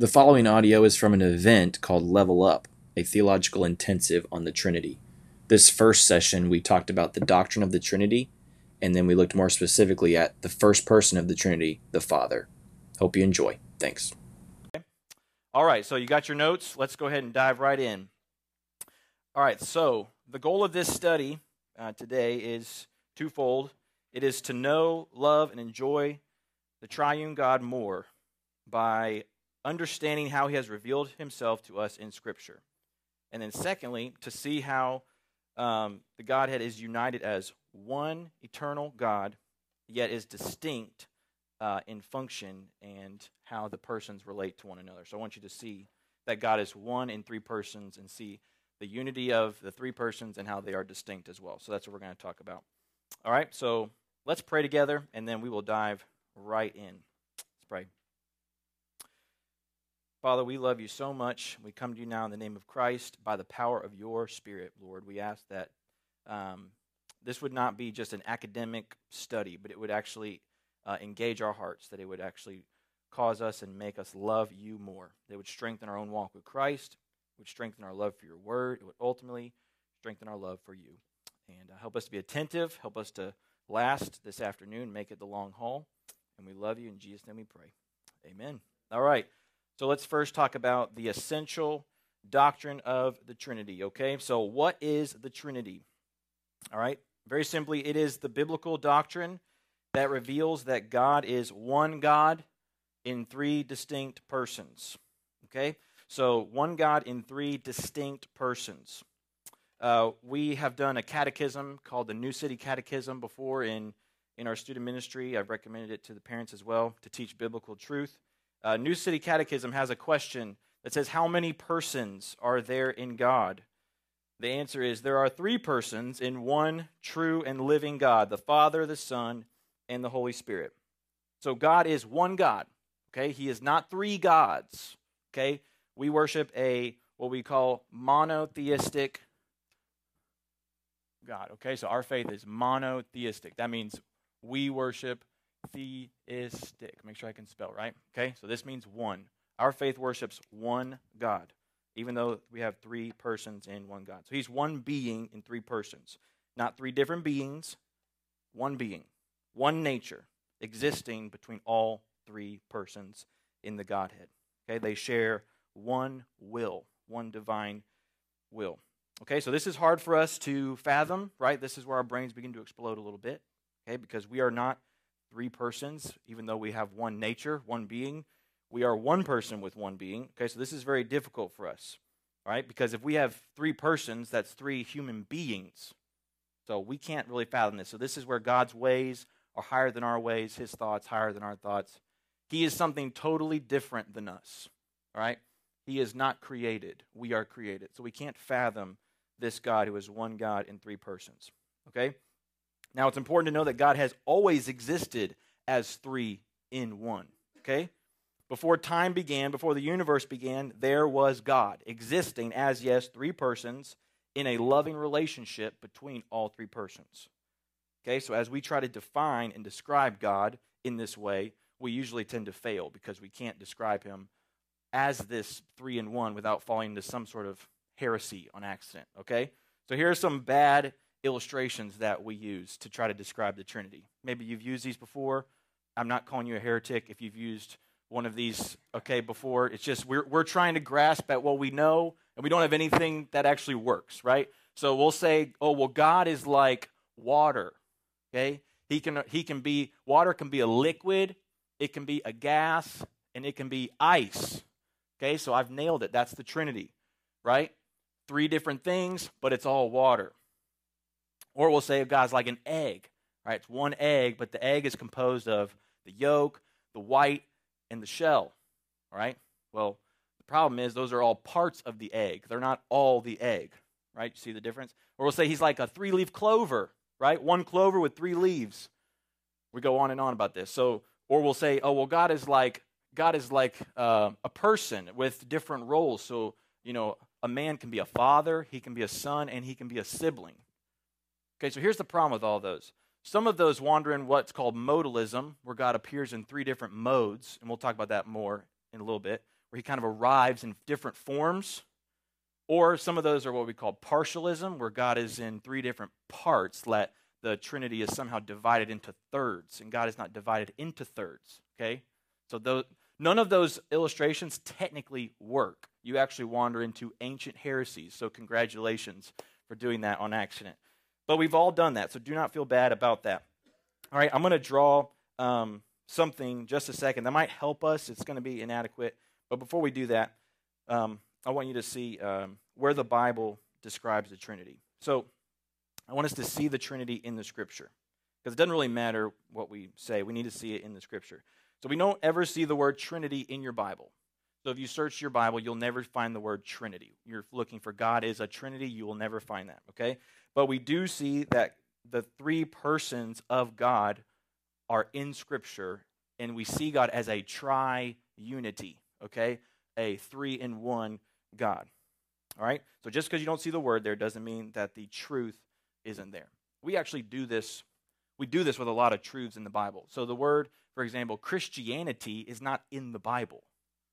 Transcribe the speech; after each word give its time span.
The 0.00 0.08
following 0.08 0.46
audio 0.46 0.84
is 0.84 0.96
from 0.96 1.12
an 1.12 1.20
event 1.20 1.82
called 1.82 2.04
Level 2.04 2.42
Up, 2.42 2.66
a 2.96 3.02
theological 3.02 3.66
intensive 3.66 4.26
on 4.32 4.44
the 4.44 4.50
Trinity. 4.50 4.98
This 5.48 5.68
first 5.68 6.06
session, 6.06 6.48
we 6.48 6.62
talked 6.62 6.88
about 6.88 7.12
the 7.12 7.20
doctrine 7.20 7.62
of 7.62 7.70
the 7.70 7.78
Trinity, 7.78 8.30
and 8.80 8.94
then 8.94 9.06
we 9.06 9.14
looked 9.14 9.34
more 9.34 9.50
specifically 9.50 10.16
at 10.16 10.40
the 10.40 10.48
first 10.48 10.86
person 10.86 11.18
of 11.18 11.28
the 11.28 11.34
Trinity, 11.34 11.82
the 11.90 12.00
Father. 12.00 12.48
Hope 12.98 13.14
you 13.14 13.22
enjoy. 13.22 13.58
Thanks. 13.78 14.14
All 15.52 15.66
right, 15.66 15.84
so 15.84 15.96
you 15.96 16.06
got 16.06 16.30
your 16.30 16.36
notes. 16.36 16.78
Let's 16.78 16.96
go 16.96 17.08
ahead 17.08 17.22
and 17.22 17.34
dive 17.34 17.60
right 17.60 17.78
in. 17.78 18.08
All 19.34 19.44
right, 19.44 19.60
so 19.60 20.08
the 20.26 20.38
goal 20.38 20.64
of 20.64 20.72
this 20.72 20.90
study 20.90 21.40
uh, 21.78 21.92
today 21.92 22.36
is 22.36 22.86
twofold 23.16 23.74
it 24.14 24.24
is 24.24 24.40
to 24.40 24.54
know, 24.54 25.08
love, 25.12 25.50
and 25.50 25.60
enjoy 25.60 26.20
the 26.80 26.86
triune 26.86 27.34
God 27.34 27.60
more 27.60 28.06
by 28.66 29.24
understanding 29.64 30.28
how 30.28 30.48
he 30.48 30.56
has 30.56 30.68
revealed 30.68 31.10
himself 31.18 31.62
to 31.64 31.78
us 31.78 31.96
in 31.96 32.12
Scripture. 32.12 32.62
And 33.32 33.42
then, 33.42 33.52
secondly, 33.52 34.14
to 34.22 34.30
see 34.30 34.60
how 34.60 35.02
um, 35.56 36.00
the 36.16 36.22
Godhead 36.22 36.62
is 36.62 36.80
united 36.80 37.22
as 37.22 37.52
one 37.72 38.30
eternal 38.42 38.92
God, 38.96 39.36
yet 39.86 40.10
is 40.10 40.24
distinct 40.24 41.06
uh, 41.60 41.80
in 41.86 42.00
function 42.00 42.66
and 42.80 43.28
how 43.44 43.68
the 43.68 43.78
persons 43.78 44.26
relate 44.26 44.58
to 44.58 44.66
one 44.66 44.78
another. 44.78 45.04
So 45.04 45.16
I 45.16 45.20
want 45.20 45.36
you 45.36 45.42
to 45.42 45.48
see 45.48 45.86
that 46.26 46.40
God 46.40 46.60
is 46.60 46.74
one 46.74 47.10
in 47.10 47.22
three 47.22 47.38
persons 47.38 47.98
and 47.98 48.10
see 48.10 48.40
the 48.80 48.86
unity 48.86 49.32
of 49.32 49.60
the 49.60 49.70
three 49.70 49.92
persons 49.92 50.38
and 50.38 50.48
how 50.48 50.60
they 50.60 50.74
are 50.74 50.84
distinct 50.84 51.28
as 51.28 51.40
well. 51.40 51.58
So 51.60 51.70
that's 51.70 51.86
what 51.86 51.92
we're 51.92 52.00
going 52.00 52.16
to 52.16 52.22
talk 52.22 52.40
about. 52.40 52.62
All 53.24 53.32
right, 53.32 53.54
so 53.54 53.90
let's 54.24 54.40
pray 54.40 54.62
together 54.62 55.06
and 55.12 55.28
then 55.28 55.40
we 55.40 55.50
will 55.50 55.62
dive 55.62 56.06
right 56.34 56.74
in. 56.74 57.00
Let's 57.36 57.66
pray. 57.68 57.86
Father, 60.22 60.44
we 60.44 60.58
love 60.58 60.80
you 60.80 60.88
so 60.88 61.14
much. 61.14 61.56
We 61.64 61.72
come 61.72 61.94
to 61.94 62.00
you 62.00 62.04
now 62.04 62.26
in 62.26 62.30
the 62.30 62.36
name 62.36 62.54
of 62.54 62.66
Christ 62.66 63.16
by 63.24 63.36
the 63.36 63.44
power 63.44 63.80
of 63.80 63.94
your 63.94 64.28
Spirit, 64.28 64.72
Lord. 64.78 65.06
We 65.06 65.18
ask 65.18 65.42
that 65.48 65.70
um, 66.26 66.72
this 67.24 67.40
would 67.40 67.54
not 67.54 67.78
be 67.78 67.90
just 67.90 68.12
an 68.12 68.22
academic 68.26 68.96
study, 69.08 69.56
but 69.56 69.70
it 69.70 69.80
would 69.80 69.90
actually 69.90 70.42
uh, 70.84 70.98
engage 71.00 71.40
our 71.40 71.54
hearts, 71.54 71.88
that 71.88 72.00
it 72.00 72.04
would 72.04 72.20
actually 72.20 72.64
cause 73.10 73.40
us 73.40 73.62
and 73.62 73.78
make 73.78 73.98
us 73.98 74.14
love 74.14 74.52
you 74.52 74.78
more. 74.78 75.14
That 75.30 75.38
would 75.38 75.48
strengthen 75.48 75.88
our 75.88 75.96
own 75.96 76.10
walk 76.10 76.34
with 76.34 76.44
Christ, 76.44 76.98
would 77.38 77.48
strengthen 77.48 77.82
our 77.82 77.94
love 77.94 78.14
for 78.14 78.26
your 78.26 78.36
word, 78.36 78.80
it 78.82 78.84
would 78.84 78.96
ultimately 79.00 79.54
strengthen 79.96 80.28
our 80.28 80.36
love 80.36 80.58
for 80.66 80.74
you. 80.74 80.98
And 81.48 81.70
uh, 81.70 81.78
help 81.80 81.96
us 81.96 82.04
to 82.04 82.10
be 82.10 82.18
attentive, 82.18 82.78
help 82.82 82.98
us 82.98 83.10
to 83.12 83.32
last 83.70 84.22
this 84.22 84.42
afternoon, 84.42 84.92
make 84.92 85.10
it 85.10 85.18
the 85.18 85.24
long 85.24 85.52
haul. 85.52 85.86
And 86.36 86.46
we 86.46 86.52
love 86.52 86.78
you. 86.78 86.90
In 86.90 86.98
Jesus' 86.98 87.26
name 87.26 87.36
we 87.36 87.44
pray. 87.44 87.72
Amen. 88.30 88.60
All 88.92 89.00
right. 89.00 89.26
So 89.80 89.86
let's 89.86 90.04
first 90.04 90.34
talk 90.34 90.56
about 90.56 90.94
the 90.94 91.08
essential 91.08 91.86
doctrine 92.28 92.82
of 92.84 93.18
the 93.26 93.32
Trinity, 93.32 93.82
okay? 93.84 94.18
So, 94.20 94.40
what 94.40 94.76
is 94.82 95.14
the 95.14 95.30
Trinity? 95.30 95.86
All 96.70 96.78
right, 96.78 96.98
very 97.26 97.46
simply, 97.46 97.86
it 97.86 97.96
is 97.96 98.18
the 98.18 98.28
biblical 98.28 98.76
doctrine 98.76 99.40
that 99.94 100.10
reveals 100.10 100.64
that 100.64 100.90
God 100.90 101.24
is 101.24 101.50
one 101.50 101.98
God 101.98 102.44
in 103.06 103.24
three 103.24 103.62
distinct 103.62 104.20
persons, 104.28 104.98
okay? 105.46 105.76
So, 106.08 106.46
one 106.52 106.76
God 106.76 107.04
in 107.04 107.22
three 107.22 107.56
distinct 107.56 108.28
persons. 108.34 109.02
Uh, 109.80 110.10
we 110.22 110.56
have 110.56 110.76
done 110.76 110.98
a 110.98 111.02
catechism 111.02 111.78
called 111.84 112.06
the 112.06 112.12
New 112.12 112.32
City 112.32 112.58
Catechism 112.58 113.18
before 113.18 113.62
in, 113.62 113.94
in 114.36 114.46
our 114.46 114.56
student 114.56 114.84
ministry. 114.84 115.38
I've 115.38 115.48
recommended 115.48 115.90
it 115.90 116.04
to 116.04 116.12
the 116.12 116.20
parents 116.20 116.52
as 116.52 116.62
well 116.62 116.96
to 117.00 117.08
teach 117.08 117.38
biblical 117.38 117.76
truth 117.76 118.18
uh, 118.62 118.76
New 118.76 118.94
City 118.94 119.18
Catechism 119.18 119.72
has 119.72 119.90
a 119.90 119.96
question 119.96 120.56
that 120.84 120.92
says, 120.92 121.08
How 121.08 121.28
many 121.28 121.52
persons 121.52 122.36
are 122.40 122.60
there 122.60 122.90
in 122.90 123.16
God? 123.16 123.62
The 124.38 124.48
answer 124.48 124.82
is 124.82 125.02
there 125.02 125.18
are 125.18 125.28
three 125.28 125.58
persons 125.58 126.20
in 126.20 126.42
one 126.42 126.88
true 127.02 127.42
and 127.44 127.60
living 127.60 127.98
God 127.98 128.30
the 128.30 128.38
Father, 128.38 128.86
the 128.86 128.96
Son, 128.96 129.44
and 129.88 130.02
the 130.02 130.08
Holy 130.08 130.32
Spirit. 130.32 130.72
So 131.40 131.54
God 131.54 131.86
is 131.86 132.06
one 132.06 132.36
God. 132.36 132.66
Okay? 133.12 133.32
He 133.32 133.48
is 133.48 133.60
not 133.60 133.90
three 133.90 134.16
gods. 134.16 134.96
Okay? 135.32 135.60
We 135.94 136.08
worship 136.08 136.50
a 136.56 136.96
what 137.18 137.30
we 137.30 137.42
call 137.42 137.84
monotheistic 137.90 139.20
God. 141.26 141.50
Okay? 141.54 141.76
So 141.76 141.88
our 141.88 142.02
faith 142.02 142.30
is 142.30 142.46
monotheistic. 142.46 143.56
That 143.56 143.68
means 143.68 144.00
we 144.40 144.70
worship 144.70 145.22
theistic. 145.72 147.04
Make 147.04 147.16
sure 147.16 147.28
I 147.28 147.32
can 147.32 147.46
spell 147.46 147.72
right. 147.76 147.94
Okay, 148.14 148.34
so 148.40 148.46
this 148.46 148.64
means 148.64 148.86
one. 148.86 149.26
Our 149.58 149.72
faith 149.72 149.98
worships 149.98 150.40
one 150.50 150.98
God, 151.18 151.52
even 151.94 152.14
though 152.14 152.40
we 152.50 152.60
have 152.60 152.76
three 152.78 153.12
persons 153.12 153.66
in 153.66 153.88
one 153.88 154.04
God. 154.04 154.20
So 154.28 154.34
he's 154.34 154.48
one 154.48 154.78
being 154.78 155.28
in 155.32 155.42
three 155.42 155.60
persons, 155.60 156.18
not 156.56 156.76
three 156.76 156.92
different 156.92 157.24
beings, 157.24 157.76
one 158.52 158.76
being, 158.76 159.04
one 159.54 159.82
nature 159.82 160.24
existing 160.60 161.28
between 161.28 161.60
all 161.64 162.02
three 162.26 162.60
persons 162.70 163.26
in 163.62 163.76
the 163.76 163.84
Godhead. 163.84 164.28
Okay, 164.68 164.78
they 164.78 164.94
share 164.94 165.44
one 165.74 166.24
will, 166.38 166.84
one 167.08 167.30
divine 167.30 167.82
will. 168.50 168.78
Okay, 169.22 169.40
so 169.40 169.50
this 169.50 169.66
is 169.66 169.76
hard 169.76 170.00
for 170.00 170.16
us 170.16 170.38
to 170.38 170.76
fathom, 170.76 171.30
right? 171.38 171.60
This 171.60 171.76
is 171.76 171.84
where 171.84 171.98
our 171.98 172.02
brains 172.02 172.32
begin 172.32 172.54
to 172.54 172.60
explode 172.60 172.96
a 172.96 173.02
little 173.02 173.18
bit, 173.18 173.42
okay, 173.86 173.96
because 173.96 174.28
we 174.28 174.40
are 174.40 174.50
not 174.50 174.78
three 175.32 175.48
persons, 175.48 176.12
even 176.26 176.46
though 176.46 176.56
we 176.56 176.72
have 176.72 176.92
one 176.92 177.18
nature, 177.18 177.62
one 177.66 177.86
being. 177.86 178.24
We 178.70 178.84
are 178.84 178.96
one 178.96 179.24
person 179.24 179.60
with 179.60 179.76
one 179.76 179.96
being. 179.96 180.28
Okay, 180.36 180.48
so 180.48 180.58
this 180.58 180.72
is 180.72 180.82
very 180.82 181.04
difficult 181.04 181.52
for 181.52 181.66
us, 181.66 181.98
right? 182.46 182.66
Because 182.66 182.94
if 182.94 183.02
we 183.02 183.14
have 183.14 183.40
three 183.56 183.72
persons, 183.72 184.30
that's 184.30 184.52
three 184.52 184.82
human 184.82 185.26
beings. 185.28 185.92
So 186.66 186.78
we 186.78 186.98
can't 186.98 187.28
really 187.28 187.46
fathom 187.46 187.78
this. 187.78 187.88
So 187.88 187.96
this 187.96 188.16
is 188.16 188.26
where 188.26 188.38
God's 188.38 188.74
ways 188.74 189.26
are 189.56 189.62
higher 189.62 189.90
than 189.90 190.04
our 190.04 190.20
ways, 190.20 190.56
his 190.56 190.70
thoughts 190.70 191.08
higher 191.08 191.32
than 191.32 191.42
our 191.42 191.56
thoughts. 191.56 192.00
He 192.48 192.64
is 192.64 192.74
something 192.74 193.10
totally 193.10 193.58
different 193.58 194.14
than 194.14 194.28
us, 194.28 194.68
right? 195.14 195.38
He 195.86 195.98
is 195.98 196.14
not 196.14 196.40
created. 196.40 197.02
We 197.14 197.32
are 197.32 197.44
created. 197.44 197.90
So 197.96 198.02
we 198.02 198.10
can't 198.12 198.36
fathom 198.36 198.98
this 199.38 199.58
God 199.58 199.88
who 199.88 199.96
is 199.96 200.08
one 200.10 200.36
God 200.36 200.66
in 200.68 200.78
three 200.78 200.96
persons. 200.96 201.50
Okay? 201.88 202.14
Now, 202.94 203.08
it's 203.08 203.16
important 203.16 203.46
to 203.46 203.58
know 203.58 203.64
that 203.64 203.74
God 203.74 203.96
has 203.96 204.14
always 204.24 204.68
existed 204.68 205.36
as 205.68 205.96
three 205.96 206.40
in 206.70 207.00
one. 207.00 207.26
Okay? 207.58 207.90
Before 208.48 208.76
time 208.76 209.12
began, 209.12 209.52
before 209.52 209.74
the 209.74 209.80
universe 209.80 210.24
began, 210.24 210.72
there 210.78 211.06
was 211.06 211.40
God, 211.40 211.84
existing 211.86 212.52
as, 212.52 212.82
yes, 212.82 213.06
three 213.06 213.30
persons 213.30 213.94
in 214.34 214.46
a 214.46 214.58
loving 214.58 214.96
relationship 214.96 215.80
between 215.80 216.24
all 216.30 216.48
three 216.48 216.66
persons. 216.66 217.28
Okay, 218.04 218.18
so 218.18 218.34
as 218.34 218.50
we 218.50 218.60
try 218.60 218.80
to 218.80 218.88
define 218.88 219.52
and 219.54 219.62
describe 219.62 220.18
God 220.18 220.58
in 220.82 220.96
this 220.96 221.16
way, 221.16 221.52
we 221.78 221.92
usually 221.92 222.24
tend 222.24 222.46
to 222.46 222.52
fail 222.52 222.90
because 222.90 223.20
we 223.20 223.28
can't 223.28 223.58
describe 223.58 224.04
him 224.04 224.28
as 224.92 225.18
this 225.18 225.62
three 225.76 225.98
in 225.98 226.12
one 226.12 226.34
without 226.34 226.62
falling 226.62 226.90
into 226.90 227.02
some 227.02 227.26
sort 227.26 227.46
of 227.46 227.68
heresy 227.94 228.48
on 228.52 228.64
accident. 228.64 229.06
Okay, 229.20 229.52
so 229.88 229.94
here 229.94 230.10
are 230.10 230.14
some 230.14 230.40
bad 230.40 230.92
illustrations 231.22 231.98
that 231.98 232.24
we 232.24 232.34
use 232.34 232.76
to 232.78 232.88
try 232.88 233.08
to 233.08 233.14
describe 233.14 233.56
the 233.56 233.64
Trinity. 233.64 234.04
Maybe 234.24 234.44
you've 234.44 234.62
used 234.62 234.84
these 234.84 234.96
before. 234.96 235.46
I'm 235.96 236.08
not 236.08 236.26
calling 236.26 236.46
you 236.46 236.56
a 236.56 236.60
heretic 236.60 237.06
if 237.08 237.20
you've 237.20 237.36
used 237.36 237.76
one 238.08 238.26
of 238.26 238.34
these 238.34 238.76
okay 238.94 239.20
before. 239.20 239.66
It's 239.66 239.82
just 239.82 240.06
we're 240.06 240.26
we're 240.26 240.44
trying 240.44 240.74
to 240.74 240.80
grasp 240.80 241.30
at 241.30 241.42
what 241.42 241.58
we 241.58 241.70
know 241.70 242.14
and 242.36 242.42
we 242.42 242.50
don't 242.50 242.62
have 242.62 242.72
anything 242.72 243.28
that 243.32 243.46
actually 243.46 243.76
works, 243.76 244.24
right? 244.24 244.48
So 244.74 244.96
we'll 244.96 245.10
say, 245.10 245.52
"Oh, 245.60 245.72
well 245.72 245.88
God 245.88 246.28
is 246.28 246.46
like 246.46 246.88
water." 247.16 247.72
Okay? 248.32 248.60
He 248.88 249.00
can 249.00 249.22
he 249.28 249.42
can 249.42 249.60
be 249.60 249.92
water 250.06 250.34
can 250.34 250.48
be 250.48 250.60
a 250.60 250.66
liquid, 250.66 251.36
it 251.78 251.92
can 251.92 252.04
be 252.04 252.22
a 252.24 252.32
gas, 252.32 253.04
and 253.34 253.46
it 253.46 253.56
can 253.56 253.68
be 253.68 253.90
ice. 253.98 254.62
Okay? 255.18 255.36
So 255.36 255.54
I've 255.54 255.70
nailed 255.70 256.02
it. 256.02 256.12
That's 256.12 256.32
the 256.32 256.42
Trinity, 256.42 256.90
right? 257.44 257.72
Three 258.26 258.48
different 258.48 258.82
things, 258.82 259.30
but 259.40 259.52
it's 259.52 259.66
all 259.66 259.90
water. 259.90 260.32
Or 261.54 261.70
we'll 261.70 261.80
say 261.80 262.04
God's 262.04 262.32
like 262.32 262.46
an 262.46 262.58
egg, 262.64 263.08
right? 263.44 263.56
It's 263.56 263.68
one 263.68 263.94
egg, 263.98 264.36
but 264.38 264.52
the 264.52 264.62
egg 264.62 264.86
is 264.86 264.94
composed 264.94 265.48
of 265.48 265.74
the 266.06 266.12
yolk, 266.12 266.60
the 266.94 267.00
white, 267.00 267.42
and 267.90 268.02
the 268.02 268.06
shell, 268.06 268.52
right? 269.12 269.36
Well, 269.72 269.98
the 270.38 270.44
problem 270.44 270.78
is 270.78 270.94
those 270.94 271.12
are 271.12 271.22
all 271.22 271.34
parts 271.34 271.82
of 271.84 271.98
the 271.98 272.12
egg. 272.12 272.44
They're 272.48 272.60
not 272.60 272.82
all 272.88 273.20
the 273.20 273.40
egg, 273.40 273.72
right? 274.14 274.32
You 274.34 274.40
see 274.40 274.52
the 274.52 274.60
difference? 274.60 274.94
Or 275.18 275.24
we'll 275.24 275.32
say 275.32 275.48
he's 275.48 275.60
like 275.60 275.78
a 275.78 275.86
three 275.86 276.12
leaf 276.12 276.32
clover, 276.32 276.90
right? 277.18 277.42
One 277.42 277.64
clover 277.64 278.00
with 278.00 278.16
three 278.16 278.34
leaves. 278.34 278.88
We 279.72 279.80
go 279.80 279.98
on 279.98 280.10
and 280.10 280.20
on 280.20 280.32
about 280.32 280.54
this. 280.54 280.70
So, 280.70 281.02
or 281.28 281.42
we'll 281.42 281.54
say, 281.54 281.80
oh, 281.82 281.92
well, 281.92 282.06
God 282.06 282.30
is 282.30 282.48
like 282.48 282.82
God 283.14 283.34
is 283.34 283.50
like 283.50 283.76
uh, 283.96 284.30
a 284.44 284.48
person 284.48 285.10
with 285.14 285.48
different 285.48 285.86
roles. 285.86 286.22
So, 286.22 286.54
you 286.84 286.92
know, 286.92 287.16
a 287.42 287.48
man 287.48 287.76
can 287.76 287.90
be 287.90 287.98
a 287.98 288.04
father, 288.04 288.66
he 288.70 288.80
can 288.80 288.94
be 288.94 289.02
a 289.02 289.08
son, 289.08 289.48
and 289.48 289.64
he 289.64 289.74
can 289.74 289.88
be 289.88 289.98
a 289.98 290.04
sibling. 290.04 290.54
Okay, 291.60 291.70
so 291.70 291.80
here's 291.80 291.98
the 291.98 292.04
problem 292.04 292.32
with 292.32 292.42
all 292.42 292.58
those. 292.58 292.92
Some 293.22 293.46
of 293.46 293.58
those 293.58 293.82
wander 293.82 294.14
in 294.14 294.26
what's 294.26 294.50
called 294.50 294.74
modalism, 294.74 295.56
where 295.62 295.76
God 295.76 295.94
appears 295.94 296.32
in 296.32 296.44
three 296.44 296.64
different 296.64 296.94
modes, 296.94 297.58
and 297.60 297.68
we'll 297.68 297.76
talk 297.76 297.94
about 297.94 298.08
that 298.08 298.26
more 298.26 298.64
in 298.94 299.00
a 299.00 299.04
little 299.04 299.20
bit, 299.20 299.42
where 299.68 299.76
he 299.76 299.82
kind 299.82 299.98
of 299.98 300.04
arrives 300.04 300.64
in 300.64 300.74
different 300.86 301.18
forms. 301.18 301.82
Or 302.66 302.96
some 302.96 303.18
of 303.18 303.24
those 303.24 303.44
are 303.44 303.52
what 303.52 303.66
we 303.66 303.74
call 303.74 303.92
partialism, 303.92 304.78
where 304.78 304.88
God 304.88 305.18
is 305.18 305.38
in 305.38 305.60
three 305.60 305.82
different 305.82 306.12
parts, 306.30 306.80
that 306.82 307.12
the 307.42 307.58
Trinity 307.58 308.00
is 308.00 308.14
somehow 308.14 308.38
divided 308.38 308.88
into 308.88 309.12
thirds, 309.30 309.82
and 309.82 309.92
God 309.92 310.08
is 310.08 310.16
not 310.16 310.32
divided 310.32 310.72
into 310.78 311.04
thirds. 311.04 311.60
Okay? 311.78 312.02
So 312.48 312.58
those, 312.58 312.84
none 313.18 313.38
of 313.38 313.50
those 313.50 313.78
illustrations 313.92 314.58
technically 314.58 315.32
work. 315.38 315.88
You 316.02 316.16
actually 316.16 316.46
wander 316.46 316.82
into 316.82 317.12
ancient 317.20 317.58
heresies. 317.58 318.14
So 318.14 318.30
congratulations 318.30 319.32
for 319.68 319.74
doing 319.74 320.00
that 320.00 320.20
on 320.20 320.32
accident. 320.32 320.76
But 321.30 321.36
we've 321.36 321.54
all 321.54 321.70
done 321.70 321.94
that, 321.94 322.10
so 322.10 322.18
do 322.18 322.34
not 322.34 322.52
feel 322.52 322.64
bad 322.64 322.90
about 322.90 323.22
that. 323.22 323.44
All 324.10 324.18
right, 324.18 324.28
I'm 324.32 324.42
going 324.42 324.50
to 324.50 324.58
draw 324.58 325.06
um, 325.38 325.80
something 326.08 326.66
just 326.66 326.88
a 326.88 326.92
second 326.92 327.22
that 327.22 327.30
might 327.30 327.50
help 327.50 327.84
us. 327.84 328.08
It's 328.08 328.24
going 328.24 328.34
to 328.34 328.40
be 328.40 328.60
inadequate. 328.60 329.14
But 329.48 329.60
before 329.60 329.80
we 329.80 329.92
do 329.92 330.08
that, 330.08 330.32
um, 330.88 331.20
I 331.46 331.50
want 331.50 331.68
you 331.68 331.74
to 331.74 331.84
see 331.84 332.18
um, 332.18 332.56
where 332.74 332.94
the 332.94 333.04
Bible 333.04 333.60
describes 333.80 334.30
the 334.30 334.36
Trinity. 334.36 334.78
So 335.00 335.26
I 336.08 336.14
want 336.14 336.24
us 336.24 336.34
to 336.34 336.42
see 336.42 336.66
the 336.66 336.78
Trinity 336.78 337.20
in 337.22 337.36
the 337.36 337.44
Scripture. 337.44 337.92
Because 338.42 338.54
it 338.54 338.56
doesn't 338.56 338.72
really 338.72 338.88
matter 338.88 339.30
what 339.52 339.70
we 339.70 339.90
say, 339.94 340.24
we 340.24 340.32
need 340.32 340.46
to 340.46 340.50
see 340.50 340.74
it 340.74 340.82
in 340.82 340.94
the 340.94 341.00
Scripture. 341.00 341.44
So 341.80 341.88
we 341.88 341.94
don't 341.94 342.18
ever 342.24 342.44
see 342.44 342.64
the 342.64 342.74
word 342.74 342.98
Trinity 342.98 343.46
in 343.48 343.62
your 343.62 343.70
Bible. 343.70 344.10
So 344.64 344.70
if 344.70 344.80
you 344.80 344.88
search 344.88 345.20
your 345.20 345.30
Bible, 345.30 345.60
you'll 345.60 345.76
never 345.76 346.02
find 346.02 346.34
the 346.34 346.40
word 346.40 346.64
Trinity. 346.64 347.14
You're 347.24 347.44
looking 347.52 347.78
for 347.78 347.92
God 347.92 348.24
is 348.24 348.40
a 348.40 348.48
Trinity, 348.48 348.88
you 348.88 349.06
will 349.06 349.14
never 349.14 349.38
find 349.38 349.68
that, 349.68 349.78
okay? 349.90 350.18
But 350.54 350.66
we 350.66 350.78
do 350.78 351.06
see 351.06 351.44
that 351.50 351.76
the 352.08 352.22
three 352.22 352.64
persons 352.64 353.42
of 353.48 353.76
God 353.76 354.22
are 354.88 355.08
in 355.12 355.32
Scripture, 355.32 356.04
and 356.38 356.56
we 356.56 356.64
see 356.64 356.90
God 356.90 357.10
as 357.10 357.28
a 357.28 357.42
tri 357.42 358.16
unity, 358.36 358.98
okay? 359.24 359.60
A 359.96 360.16
three 360.16 360.54
in 360.54 360.80
one 360.80 361.20
God. 361.56 361.86
All 362.58 362.66
right? 362.66 362.82
So 363.04 363.10
just 363.10 363.28
because 363.28 363.40
you 363.40 363.46
don't 363.46 363.60
see 363.60 363.70
the 363.70 363.80
word 363.80 364.02
there 364.02 364.16
doesn't 364.16 364.42
mean 364.42 364.70
that 364.74 364.94
the 364.94 365.06
truth 365.06 365.58
isn't 366.04 366.32
there. 366.32 366.48
We 366.82 366.96
actually 366.96 367.22
do 367.22 367.46
this. 367.46 367.84
We 368.38 368.46
do 368.46 368.64
this 368.64 368.78
with 368.78 368.88
a 368.88 368.92
lot 368.92 369.12
of 369.12 369.22
truths 369.22 369.56
in 369.56 369.64
the 369.64 369.70
Bible. 369.70 370.06
So 370.08 370.24
the 370.24 370.34
word, 370.34 370.68
for 370.94 371.04
example, 371.04 371.36
Christianity 371.36 372.40
is 372.40 372.60
not 372.60 372.82
in 372.90 373.12
the 373.12 373.18
Bible. 373.18 373.62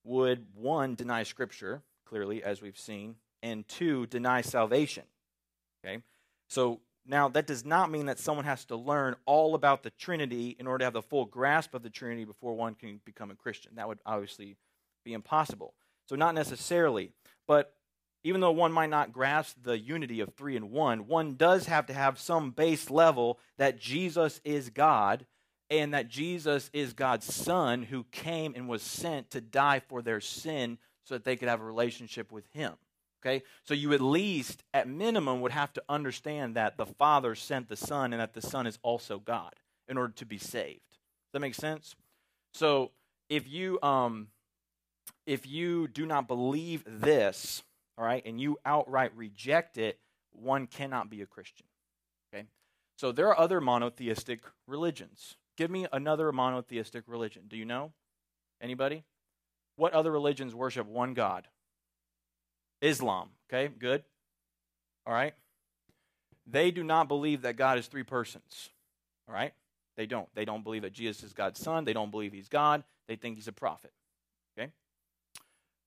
would, 0.06 0.46
one, 0.56 0.96
deny 0.96 1.24
Scripture, 1.24 1.84
clearly, 2.06 2.42
as 2.42 2.62
we've 2.62 2.80
seen, 2.80 3.16
and 3.44 3.68
two, 3.68 4.06
deny 4.08 4.40
salvation. 4.40 5.04
Okay? 5.84 6.02
So 6.48 6.80
now 7.06 7.28
that 7.28 7.48
does 7.48 7.66
not 7.66 7.92
mean 7.92 8.06
that 8.06 8.18
someone 8.18 8.46
has 8.46 8.64
to 8.66 8.78
learn 8.78 9.18
all 9.26 9.56
about 9.56 9.84
the 9.84 9.90
Trinity 9.90 10.56
in 10.58 10.68
order 10.68 10.80
to 10.80 10.86
have 10.86 10.94
the 10.94 11.02
full 11.02 11.26
grasp 11.26 11.74
of 11.74 11.84
the 11.84 11.90
Trinity 11.90 12.24
before 12.24 12.54
one 12.54 12.76
can 12.76 13.02
become 13.04 13.30
a 13.30 13.36
Christian. 13.36 13.74
That 13.76 13.90
would 13.90 14.00
obviously 14.06 14.56
be 15.04 15.12
impossible. 15.12 15.74
So, 16.08 16.16
not 16.16 16.34
necessarily. 16.34 17.12
But 17.46 17.74
even 18.24 18.40
though 18.40 18.52
one 18.52 18.72
might 18.72 18.90
not 18.90 19.12
grasp 19.12 19.58
the 19.64 19.78
unity 19.78 20.22
of 20.22 20.34
three 20.34 20.56
and 20.56 20.72
one, 20.72 21.08
one 21.08 21.36
does 21.36 21.66
have 21.66 21.88
to 21.88 21.94
have 21.94 22.18
some 22.18 22.52
base 22.52 22.90
level 22.90 23.38
that 23.58 23.82
Jesus 23.82 24.40
is 24.46 24.70
God 24.70 25.26
and 25.70 25.94
that 25.94 26.08
Jesus 26.08 26.70
is 26.74 26.94
God's 26.94 27.34
Son 27.34 27.84
who 27.84 28.06
came 28.12 28.54
and 28.56 28.70
was 28.70 28.82
sent 28.82 29.32
to 29.32 29.42
die 29.42 29.80
for 29.80 30.02
their 30.02 30.22
sin 30.22 30.78
so 31.04 31.16
that 31.16 31.24
they 31.24 31.36
could 31.36 31.50
have 31.50 31.62
a 31.62 31.66
relationship 31.66 32.32
with 32.32 32.46
Him. 32.54 32.74
Okay? 33.22 33.44
So 33.64 33.74
you 33.74 33.94
at 33.94 34.02
least, 34.02 34.64
at 34.74 34.88
minimum, 34.88 35.42
would 35.42 35.52
have 35.52 35.74
to 35.74 35.84
understand 35.90 36.56
that 36.56 36.78
the 36.78 36.86
Father 36.86 37.34
sent 37.34 37.70
the 37.70 37.76
Son 37.76 38.14
and 38.14 38.22
that 38.22 38.34
the 38.34 38.42
Son 38.42 38.68
is 38.68 38.78
also 38.84 39.20
God 39.20 39.54
in 39.88 39.98
order 39.98 40.14
to 40.14 40.26
be 40.26 40.38
saved. 40.38 40.82
Does 40.92 41.34
that 41.34 41.40
make 41.40 41.56
sense? 41.56 41.96
So 42.54 42.92
if 43.30 43.50
you 43.50 43.82
um 43.82 44.28
if 45.26 45.48
you 45.48 45.88
do 45.88 46.06
not 46.06 46.28
believe 46.28 46.84
this, 46.86 47.64
all 47.98 48.06
right, 48.06 48.24
and 48.26 48.40
you 48.40 48.60
outright 48.64 49.12
reject 49.16 49.78
it, 49.78 50.00
one 50.32 50.68
cannot 50.68 51.10
be 51.10 51.22
a 51.22 51.26
Christian. 51.26 51.66
Okay? 52.34 52.46
So 52.98 53.12
there 53.12 53.28
are 53.30 53.40
other 53.40 53.60
monotheistic 53.60 54.42
religions. 54.68 55.36
Give 55.58 55.72
me 55.72 55.88
another 55.92 56.32
monotheistic 56.32 57.04
religion. 57.08 57.44
Do 57.48 57.58
you 57.58 57.66
know? 57.66 57.94
Anybody? 58.62 59.04
What 59.78 59.94
other 59.94 60.12
religions 60.12 60.56
worship 60.56 60.88
one 60.88 61.14
God? 61.14 61.48
Islam. 62.82 63.30
Okay, 63.50 63.74
good. 63.80 64.04
All 65.06 65.14
right. 65.14 65.34
They 66.48 66.72
do 66.72 66.84
not 66.84 67.08
believe 67.08 67.42
that 67.44 67.56
God 67.56 67.78
is 67.78 67.88
three 67.88 68.04
persons. 68.04 68.70
All 69.28 69.34
right? 69.34 69.54
They 69.98 70.06
don't. 70.06 70.28
They 70.36 70.46
don't 70.46 70.64
believe 70.64 70.84
that 70.84 70.94
Jesus 70.94 71.24
is 71.24 71.34
God's 71.34 71.60
son. 71.60 71.86
They 71.86 71.94
don't 71.94 72.12
believe 72.12 72.34
he's 72.34 72.50
God. 72.50 72.84
They 73.08 73.16
think 73.16 73.36
he's 73.36 73.48
a 73.48 73.54
prophet. 73.54 73.92
Okay? 74.58 74.72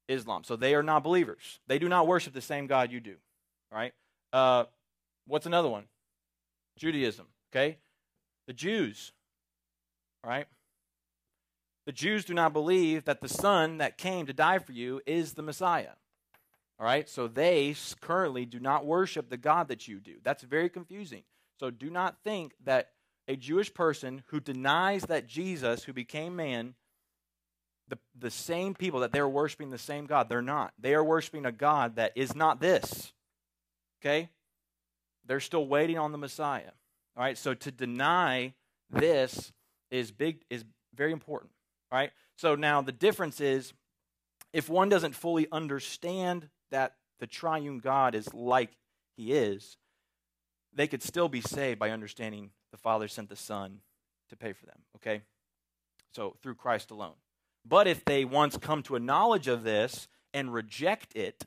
Islam. 0.09 0.45
So 0.45 0.57
they 0.57 0.75
are 0.75 0.83
not 0.83 1.05
believers. 1.05 1.61
They 1.67 1.79
do 1.79 1.89
not 1.89 2.07
worship 2.07 2.33
the 2.33 2.41
same 2.41 2.67
God 2.67 2.91
you 2.91 3.01
do. 3.01 3.17
All 3.73 3.79
right? 3.79 3.93
Uh, 4.33 4.65
what's 5.27 5.47
another 5.47 5.69
one? 5.69 5.85
Judaism. 6.77 7.27
Okay? 7.53 7.79
The 8.47 8.53
Jews. 8.53 9.13
Right? 10.25 10.47
The 11.87 11.93
Jews 11.93 12.25
do 12.25 12.35
not 12.35 12.53
believe 12.53 13.07
that 13.07 13.23
the 13.23 13.29
Son 13.29 13.79
that 13.79 13.97
came 13.97 14.27
to 14.27 14.33
die 14.35 14.59
for 14.59 14.73
you 14.73 15.01
is 15.07 15.33
the 15.33 15.43
Messiah. 15.43 15.93
All 16.79 16.87
right? 16.87 17.09
So 17.09 17.29
they 17.29 17.75
currently 18.01 18.45
do 18.45 18.61
not 18.61 18.85
worship 18.85 19.31
the 19.31 19.37
God 19.37 19.69
that 19.69 19.89
you 19.89 19.99
do. 19.99 20.17
That's 20.23 20.43
very 20.43 20.69
confusing. 20.69 21.23
So 21.59 21.71
do 21.71 21.89
not 21.89 22.17
think 22.23 22.53
that 22.65 22.91
a 23.27 23.37
Jewish 23.37 23.73
person 23.73 24.23
who 24.27 24.41
denies 24.41 25.05
that 25.05 25.27
Jesus, 25.27 25.85
who 25.85 25.93
became 25.93 26.37
man, 26.37 26.75
the, 27.89 27.99
the 28.19 28.31
same 28.31 28.75
people 28.75 29.01
that 29.01 29.13
they're 29.13 29.29
worshiping 29.29 29.71
the 29.71 29.79
same 29.79 30.07
God, 30.07 30.29
they're 30.29 30.43
not. 30.43 30.73
They 30.79 30.95
are 30.95 31.05
worshiping 31.05 31.47
a 31.47 31.53
God 31.53 31.97
that 31.97 32.13
is 32.15 32.35
not 32.35 32.61
this. 32.61 33.13
Okay? 34.01 34.29
They're 35.27 35.41
still 35.41 35.67
waiting 35.67 35.99
on 35.99 36.13
the 36.13 36.19
Messiah. 36.19 36.73
All 37.17 37.23
right? 37.23 37.39
So 37.39 37.55
to 37.55 37.71
deny 37.71 38.55
this 38.91 39.53
is 39.91 40.11
big 40.11 40.43
is 40.51 40.65
very 40.95 41.13
important. 41.13 41.53
right? 41.91 42.11
So 42.37 42.55
now 42.55 42.83
the 42.83 42.93
difference 42.93 43.41
is 43.41 43.73
if 44.53 44.69
one 44.69 44.89
doesn't 44.89 45.15
fully 45.15 45.47
understand 45.53 46.49
that 46.71 46.95
the 47.21 47.27
triune 47.27 47.79
God 47.79 48.15
is 48.15 48.33
like 48.33 48.77
he 49.17 49.33
is, 49.33 49.77
they 50.73 50.87
could 50.87 51.03
still 51.03 51.29
be 51.29 51.41
saved 51.41 51.79
by 51.79 51.91
understanding 51.91 52.51
the 52.71 52.77
Father 52.79 53.09
sent 53.09 53.29
the 53.29 53.37
Son 53.37 53.81
to 54.31 54.37
pay 54.37 54.53
for 54.53 54.67
them, 54.67 54.79
okay? 54.97 55.23
So 56.15 56.37
through 56.43 56.55
Christ 56.55 56.91
alone. 56.91 57.15
But 57.65 57.87
if 57.87 58.05
they 58.05 58.25
once 58.25 58.57
come 58.57 58.83
to 58.85 58.97
a 58.97 59.01
knowledge 59.01 59.49
of 59.49 59.65
this 59.65 60.09
and 60.33 60.53
reject 60.53 61.17
it, 61.17 61.45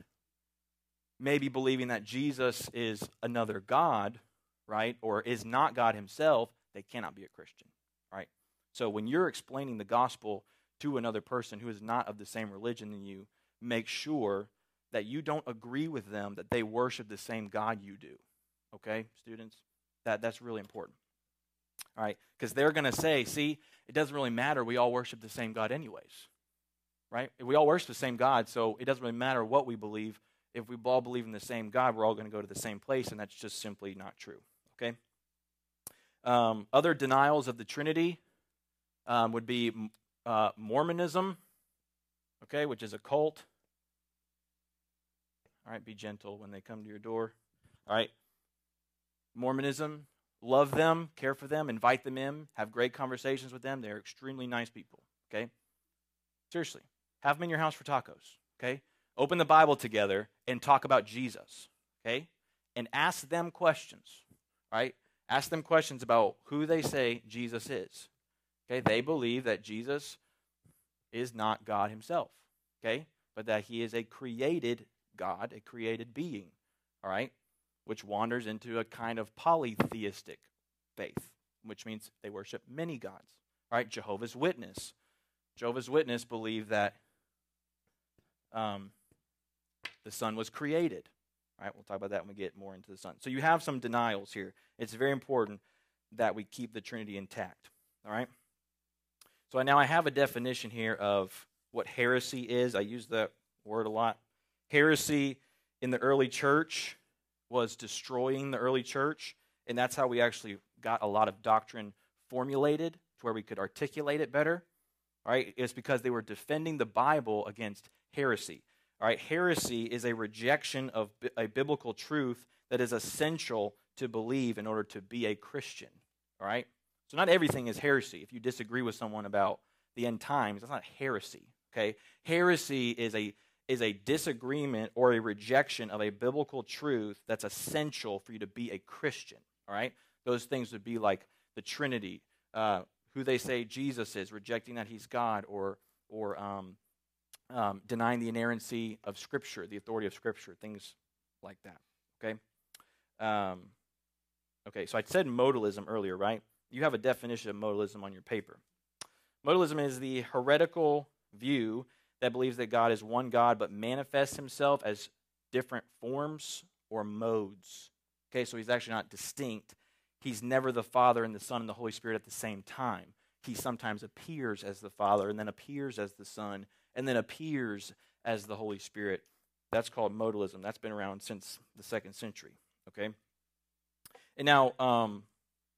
maybe 1.18 1.48
believing 1.48 1.88
that 1.88 2.04
Jesus 2.04 2.68
is 2.74 3.08
another 3.22 3.60
God, 3.60 4.18
right, 4.66 4.96
or 5.00 5.22
is 5.22 5.44
not 5.44 5.74
God 5.74 5.94
himself, 5.94 6.50
they 6.74 6.82
cannot 6.82 7.14
be 7.14 7.24
a 7.24 7.28
Christian, 7.28 7.68
right? 8.12 8.28
So 8.72 8.88
when 8.88 9.06
you're 9.06 9.28
explaining 9.28 9.78
the 9.78 9.84
gospel 9.84 10.44
to 10.80 10.96
another 10.96 11.20
person 11.20 11.60
who 11.60 11.68
is 11.68 11.80
not 11.80 12.08
of 12.08 12.18
the 12.18 12.26
same 12.26 12.50
religion 12.50 12.90
than 12.90 13.04
you, 13.04 13.26
make 13.60 13.86
sure 13.86 14.48
that 14.92 15.06
you 15.06 15.22
don't 15.22 15.44
agree 15.46 15.88
with 15.88 16.10
them 16.10 16.34
that 16.36 16.50
they 16.50 16.62
worship 16.62 17.08
the 17.08 17.16
same 17.16 17.48
God 17.48 17.80
you 17.82 17.96
do. 17.96 18.18
Okay, 18.74 19.06
students? 19.20 19.56
That, 20.04 20.20
that's 20.20 20.42
really 20.42 20.60
important. 20.60 20.96
All 21.96 22.04
right? 22.04 22.18
Because 22.38 22.52
they're 22.52 22.72
going 22.72 22.84
to 22.84 22.92
say, 22.92 23.24
see, 23.24 23.58
it 23.88 23.92
doesn't 23.92 24.14
really 24.14 24.30
matter. 24.30 24.64
We 24.64 24.76
all 24.76 24.92
worship 24.92 25.20
the 25.20 25.28
same 25.28 25.52
God, 25.52 25.72
anyways. 25.72 26.28
Right? 27.10 27.30
We 27.42 27.54
all 27.54 27.66
worship 27.66 27.88
the 27.88 27.94
same 27.94 28.16
God, 28.16 28.48
so 28.48 28.76
it 28.80 28.86
doesn't 28.86 29.02
really 29.02 29.16
matter 29.16 29.44
what 29.44 29.66
we 29.66 29.76
believe. 29.76 30.18
If 30.54 30.68
we 30.68 30.76
all 30.84 31.00
believe 31.00 31.26
in 31.26 31.32
the 31.32 31.40
same 31.40 31.70
God, 31.70 31.94
we're 31.94 32.06
all 32.06 32.14
going 32.14 32.26
to 32.26 32.30
go 32.30 32.40
to 32.40 32.48
the 32.48 32.54
same 32.54 32.78
place, 32.78 33.08
and 33.08 33.20
that's 33.20 33.34
just 33.34 33.60
simply 33.60 33.94
not 33.94 34.16
true. 34.18 34.40
Okay? 34.76 34.96
Um, 36.24 36.66
other 36.72 36.94
denials 36.94 37.48
of 37.48 37.58
the 37.58 37.64
Trinity 37.64 38.20
um, 39.06 39.32
would 39.32 39.46
be 39.46 39.72
uh, 40.24 40.50
Mormonism, 40.56 41.36
okay, 42.44 42.66
which 42.66 42.82
is 42.82 42.92
a 42.92 42.98
cult. 42.98 43.44
All 45.66 45.72
right, 45.72 45.84
be 45.84 45.94
gentle 45.94 46.38
when 46.38 46.50
they 46.50 46.60
come 46.60 46.82
to 46.82 46.88
your 46.88 46.98
door. 46.98 47.34
All 47.88 47.96
right. 47.96 48.10
Mormonism, 49.34 50.06
love 50.42 50.72
them, 50.72 51.10
care 51.16 51.34
for 51.34 51.46
them, 51.46 51.70
invite 51.70 52.04
them 52.04 52.18
in, 52.18 52.48
have 52.54 52.70
great 52.70 52.92
conversations 52.92 53.52
with 53.52 53.62
them. 53.62 53.80
They're 53.80 53.98
extremely 53.98 54.46
nice 54.46 54.68
people, 54.68 55.02
okay? 55.32 55.48
Seriously, 56.50 56.82
have 57.22 57.38
them 57.38 57.44
in 57.44 57.50
your 57.50 57.58
house 57.58 57.74
for 57.74 57.84
tacos, 57.84 58.36
okay? 58.60 58.82
Open 59.16 59.38
the 59.38 59.44
Bible 59.44 59.76
together 59.76 60.28
and 60.46 60.60
talk 60.60 60.84
about 60.84 61.06
Jesus, 61.06 61.68
okay? 62.04 62.28
And 62.76 62.88
ask 62.92 63.28
them 63.28 63.50
questions, 63.50 64.24
right? 64.70 64.94
Ask 65.28 65.50
them 65.50 65.62
questions 65.62 66.02
about 66.02 66.36
who 66.44 66.66
they 66.66 66.82
say 66.82 67.22
Jesus 67.26 67.70
is. 67.70 68.08
Okay? 68.70 68.80
They 68.80 69.00
believe 69.00 69.44
that 69.44 69.62
Jesus 69.62 70.18
is 71.12 71.34
not 71.34 71.64
God 71.64 71.90
himself, 71.90 72.30
okay? 72.82 73.06
But 73.36 73.46
that 73.46 73.64
he 73.64 73.82
is 73.82 73.94
a 73.94 74.02
created 74.02 74.86
God, 75.16 75.52
a 75.56 75.60
created 75.60 76.14
being, 76.14 76.48
all 77.04 77.10
right? 77.10 77.32
which 77.84 78.04
wanders 78.04 78.46
into 78.46 78.78
a 78.78 78.84
kind 78.84 79.18
of 79.18 79.34
polytheistic 79.36 80.38
faith, 80.96 81.30
which 81.64 81.86
means 81.86 82.10
they 82.22 82.30
worship 82.30 82.62
many 82.68 82.96
gods. 82.98 83.26
all 83.70 83.78
right, 83.78 83.88
Jehovah's 83.88 84.36
Witness. 84.36 84.94
Jehovah's 85.56 85.90
Witness 85.90 86.24
believe 86.24 86.68
that 86.68 86.96
um, 88.52 88.90
the 90.04 90.10
Son 90.10 90.36
was 90.36 90.50
created. 90.50 91.08
All 91.58 91.66
right, 91.66 91.74
we'll 91.74 91.84
talk 91.84 91.96
about 91.96 92.10
that 92.10 92.22
when 92.22 92.28
we 92.28 92.34
get 92.34 92.56
more 92.56 92.74
into 92.74 92.90
the 92.90 92.96
Son. 92.96 93.14
So 93.20 93.30
you 93.30 93.40
have 93.40 93.62
some 93.62 93.78
denials 93.78 94.32
here. 94.32 94.54
It's 94.78 94.94
very 94.94 95.12
important 95.12 95.60
that 96.16 96.34
we 96.34 96.44
keep 96.44 96.72
the 96.72 96.80
Trinity 96.80 97.16
intact. 97.16 97.70
All 98.06 98.12
right. 98.12 98.28
So 99.52 99.62
now 99.62 99.78
I 99.78 99.84
have 99.84 100.06
a 100.06 100.10
definition 100.10 100.70
here 100.70 100.94
of 100.94 101.46
what 101.72 101.86
heresy 101.86 102.40
is. 102.40 102.74
I 102.74 102.80
use 102.80 103.06
that 103.08 103.32
word 103.64 103.86
a 103.86 103.90
lot. 103.90 104.18
Heresy 104.70 105.38
in 105.80 105.90
the 105.90 105.98
early 105.98 106.28
church 106.28 106.96
was 107.50 107.76
destroying 107.76 108.50
the 108.50 108.58
early 108.58 108.82
church, 108.82 109.36
and 109.66 109.76
that's 109.76 109.94
how 109.94 110.06
we 110.06 110.20
actually 110.20 110.56
got 110.80 111.02
a 111.02 111.06
lot 111.06 111.28
of 111.28 111.42
doctrine 111.42 111.92
formulated 112.30 112.94
to 112.94 112.98
where 113.26 113.34
we 113.34 113.42
could 113.42 113.58
articulate 113.58 114.20
it 114.20 114.32
better. 114.32 114.64
Right? 115.24 115.54
It's 115.56 115.72
because 115.72 116.02
they 116.02 116.10
were 116.10 116.22
defending 116.22 116.78
the 116.78 116.86
Bible 116.86 117.46
against 117.46 117.88
heresy. 118.14 118.62
All 119.02 119.08
right, 119.08 119.18
heresy 119.18 119.82
is 119.82 120.04
a 120.04 120.14
rejection 120.14 120.88
of 120.90 121.10
a 121.36 121.48
biblical 121.48 121.92
truth 121.92 122.46
that 122.70 122.80
is 122.80 122.92
essential 122.92 123.74
to 123.96 124.06
believe 124.06 124.58
in 124.58 124.66
order 124.68 124.84
to 124.84 125.02
be 125.02 125.26
a 125.26 125.34
Christian. 125.34 125.88
All 126.40 126.46
right? 126.46 126.68
So 127.08 127.16
not 127.16 127.28
everything 127.28 127.66
is 127.66 127.78
heresy. 127.78 128.18
If 128.22 128.32
you 128.32 128.38
disagree 128.38 128.80
with 128.80 128.94
someone 128.94 129.26
about 129.26 129.58
the 129.96 130.06
end 130.06 130.20
times, 130.20 130.60
that's 130.60 130.70
not 130.70 130.84
heresy. 131.00 131.48
Okay? 131.72 131.96
Heresy 132.24 132.90
is 132.90 133.16
a 133.16 133.34
is 133.66 133.82
a 133.82 133.92
disagreement 133.92 134.92
or 134.94 135.14
a 135.14 135.18
rejection 135.18 135.90
of 135.90 136.00
a 136.00 136.10
biblical 136.10 136.62
truth 136.62 137.20
that's 137.26 137.42
essential 137.42 138.20
for 138.20 138.32
you 138.32 138.38
to 138.38 138.46
be 138.46 138.70
a 138.70 138.78
Christian. 138.78 139.38
All 139.66 139.74
right? 139.74 139.92
Those 140.24 140.44
things 140.44 140.70
would 140.70 140.84
be 140.84 140.98
like 140.98 141.26
the 141.56 141.62
Trinity, 141.62 142.22
uh, 142.54 142.82
who 143.14 143.24
they 143.24 143.38
say 143.38 143.64
Jesus 143.64 144.14
is, 144.14 144.30
rejecting 144.30 144.76
that 144.76 144.86
he's 144.86 145.06
God, 145.06 145.44
or, 145.48 145.78
or 146.08 146.38
um, 146.38 146.76
um, 147.54 147.82
denying 147.86 148.20
the 148.20 148.28
inerrancy 148.28 148.98
of 149.04 149.18
Scripture, 149.18 149.66
the 149.66 149.76
authority 149.76 150.06
of 150.06 150.14
Scripture, 150.14 150.54
things 150.60 150.94
like 151.42 151.58
that. 151.64 151.78
Okay? 152.22 152.38
Um, 153.20 153.60
okay, 154.68 154.86
so 154.86 154.98
I 154.98 155.02
said 155.02 155.26
modalism 155.26 155.84
earlier, 155.86 156.16
right? 156.16 156.42
You 156.70 156.82
have 156.82 156.94
a 156.94 156.98
definition 156.98 157.50
of 157.50 157.56
modalism 157.56 158.02
on 158.02 158.12
your 158.12 158.22
paper. 158.22 158.58
Modalism 159.46 159.84
is 159.84 160.00
the 160.00 160.22
heretical 160.22 161.08
view 161.36 161.86
that 162.20 162.32
believes 162.32 162.56
that 162.56 162.68
God 162.68 162.92
is 162.92 163.02
one 163.02 163.30
God 163.30 163.58
but 163.58 163.70
manifests 163.72 164.36
himself 164.36 164.82
as 164.84 165.10
different 165.52 165.84
forms 166.00 166.64
or 166.88 167.04
modes. 167.04 167.90
Okay, 168.30 168.44
so 168.44 168.56
he's 168.56 168.68
actually 168.68 168.94
not 168.94 169.10
distinct. 169.10 169.74
He's 170.20 170.42
never 170.42 170.70
the 170.70 170.84
Father 170.84 171.24
and 171.24 171.34
the 171.34 171.40
Son 171.40 171.60
and 171.60 171.68
the 171.68 171.74
Holy 171.74 171.92
Spirit 171.92 172.14
at 172.14 172.24
the 172.24 172.30
same 172.30 172.62
time. 172.62 173.06
He 173.42 173.54
sometimes 173.54 174.04
appears 174.04 174.62
as 174.62 174.80
the 174.80 174.90
Father 174.90 175.28
and 175.28 175.38
then 175.38 175.48
appears 175.48 175.98
as 175.98 176.12
the 176.12 176.24
Son 176.24 176.66
and 176.94 177.06
then 177.06 177.16
appears 177.16 177.92
as 178.24 178.44
the 178.46 178.56
Holy 178.56 178.78
Spirit 178.78 179.22
That's 179.70 179.88
called 179.88 180.16
modalism. 180.16 180.62
That's 180.62 180.78
been 180.78 180.92
around 180.92 181.22
since 181.22 181.58
the 181.76 181.82
second 181.82 182.12
century. 182.12 182.52
Okay? 182.88 183.08
And 184.36 184.44
now, 184.44 184.72
um, 184.78 185.22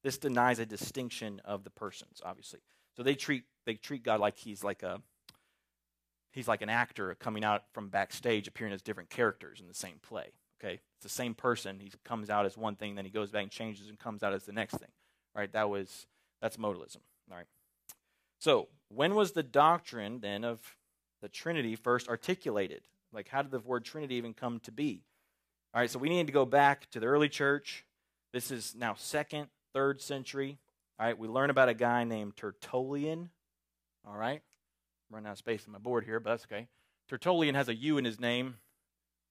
this 0.03 0.19
denies 0.19 0.59
a 0.59 0.67
distinction 0.67 1.41
of 1.45 1.65
the 1.65 1.71
persons, 1.71 2.21
obviously. 2.25 2.61
So 2.97 3.03
they 3.03 3.15
treat 3.15 3.45
they 3.67 3.75
treat 3.75 4.03
God 4.03 4.21
like 4.21 4.37
he's 4.37 4.63
like 4.63 4.83
a 4.83 5.01
he's 6.33 6.47
like 6.49 6.63
an 6.63 6.69
actor 6.69 7.15
coming 7.15 7.45
out 7.45 7.63
from 7.73 7.89
backstage 7.89 8.47
appearing 8.47 8.73
as 8.73 8.83
different 8.83 9.11
characters 9.11 9.61
in 9.61 9.69
the 9.69 9.75
same 9.75 9.99
play. 10.03 10.33
Okay? 10.61 10.75
It's 10.75 11.03
the 11.03 11.09
same 11.09 11.35
person. 11.35 11.81
He 11.81 11.91
comes 12.05 12.31
out 12.31 12.47
as 12.47 12.57
one 12.57 12.77
thing, 12.77 12.95
then 12.95 13.05
he 13.05 13.11
goes 13.11 13.31
back 13.31 13.43
and 13.43 13.51
changes 13.51 13.89
and 13.89 13.99
comes 13.99 14.23
out 14.23 14.35
as 14.35 14.45
the 14.45 14.53
next 14.53 14.77
thing. 14.77 14.91
Right? 15.35 15.53
That 15.53 15.71
was 15.71 16.07
that's 16.43 16.57
modalism. 16.57 16.99
All 17.31 17.37
right. 17.37 17.47
So, 18.41 18.69
when 18.89 19.15
was 19.15 19.33
the 19.33 19.43
doctrine 19.43 20.21
then 20.21 20.45
of 20.45 20.61
the 21.25 21.29
Trinity 21.31 21.75
first 21.75 22.07
articulated? 22.07 22.83
Like, 23.11 23.29
how 23.29 23.41
did 23.41 23.51
the 23.51 23.59
word 23.59 23.83
Trinity 23.83 24.17
even 24.17 24.35
come 24.35 24.61
to 24.61 24.71
be? 24.71 25.05
All 25.73 25.81
right, 25.81 25.91
so 25.91 25.99
we 25.99 26.11
need 26.11 26.27
to 26.27 26.35
go 26.35 26.45
back 26.45 26.91
to 26.91 27.01
the 27.01 27.07
early 27.07 27.31
church. 27.31 27.87
This 28.35 28.51
is 28.51 28.75
now 28.77 28.93
second, 28.95 29.49
third 29.73 30.03
century. 30.03 30.59
All 31.01 31.07
right, 31.07 31.19
we 31.19 31.27
learn 31.27 31.49
about 31.49 31.71
a 31.71 31.75
guy 31.75 32.05
named 32.05 32.37
Tertullian. 32.37 33.31
All 34.07 34.19
right, 34.19 34.43
I'm 34.43 35.15
running 35.15 35.29
out 35.29 35.33
of 35.33 35.39
space 35.39 35.65
on 35.67 35.73
my 35.73 35.79
board 35.79 36.05
here, 36.05 36.21
but 36.21 36.29
that's 36.29 36.45
okay. 36.45 36.69
Tertullian 37.09 37.55
has 37.55 37.71
a 37.71 37.75
U 37.75 37.97
in 37.97 38.05
his 38.05 38.21
name, 38.21 38.57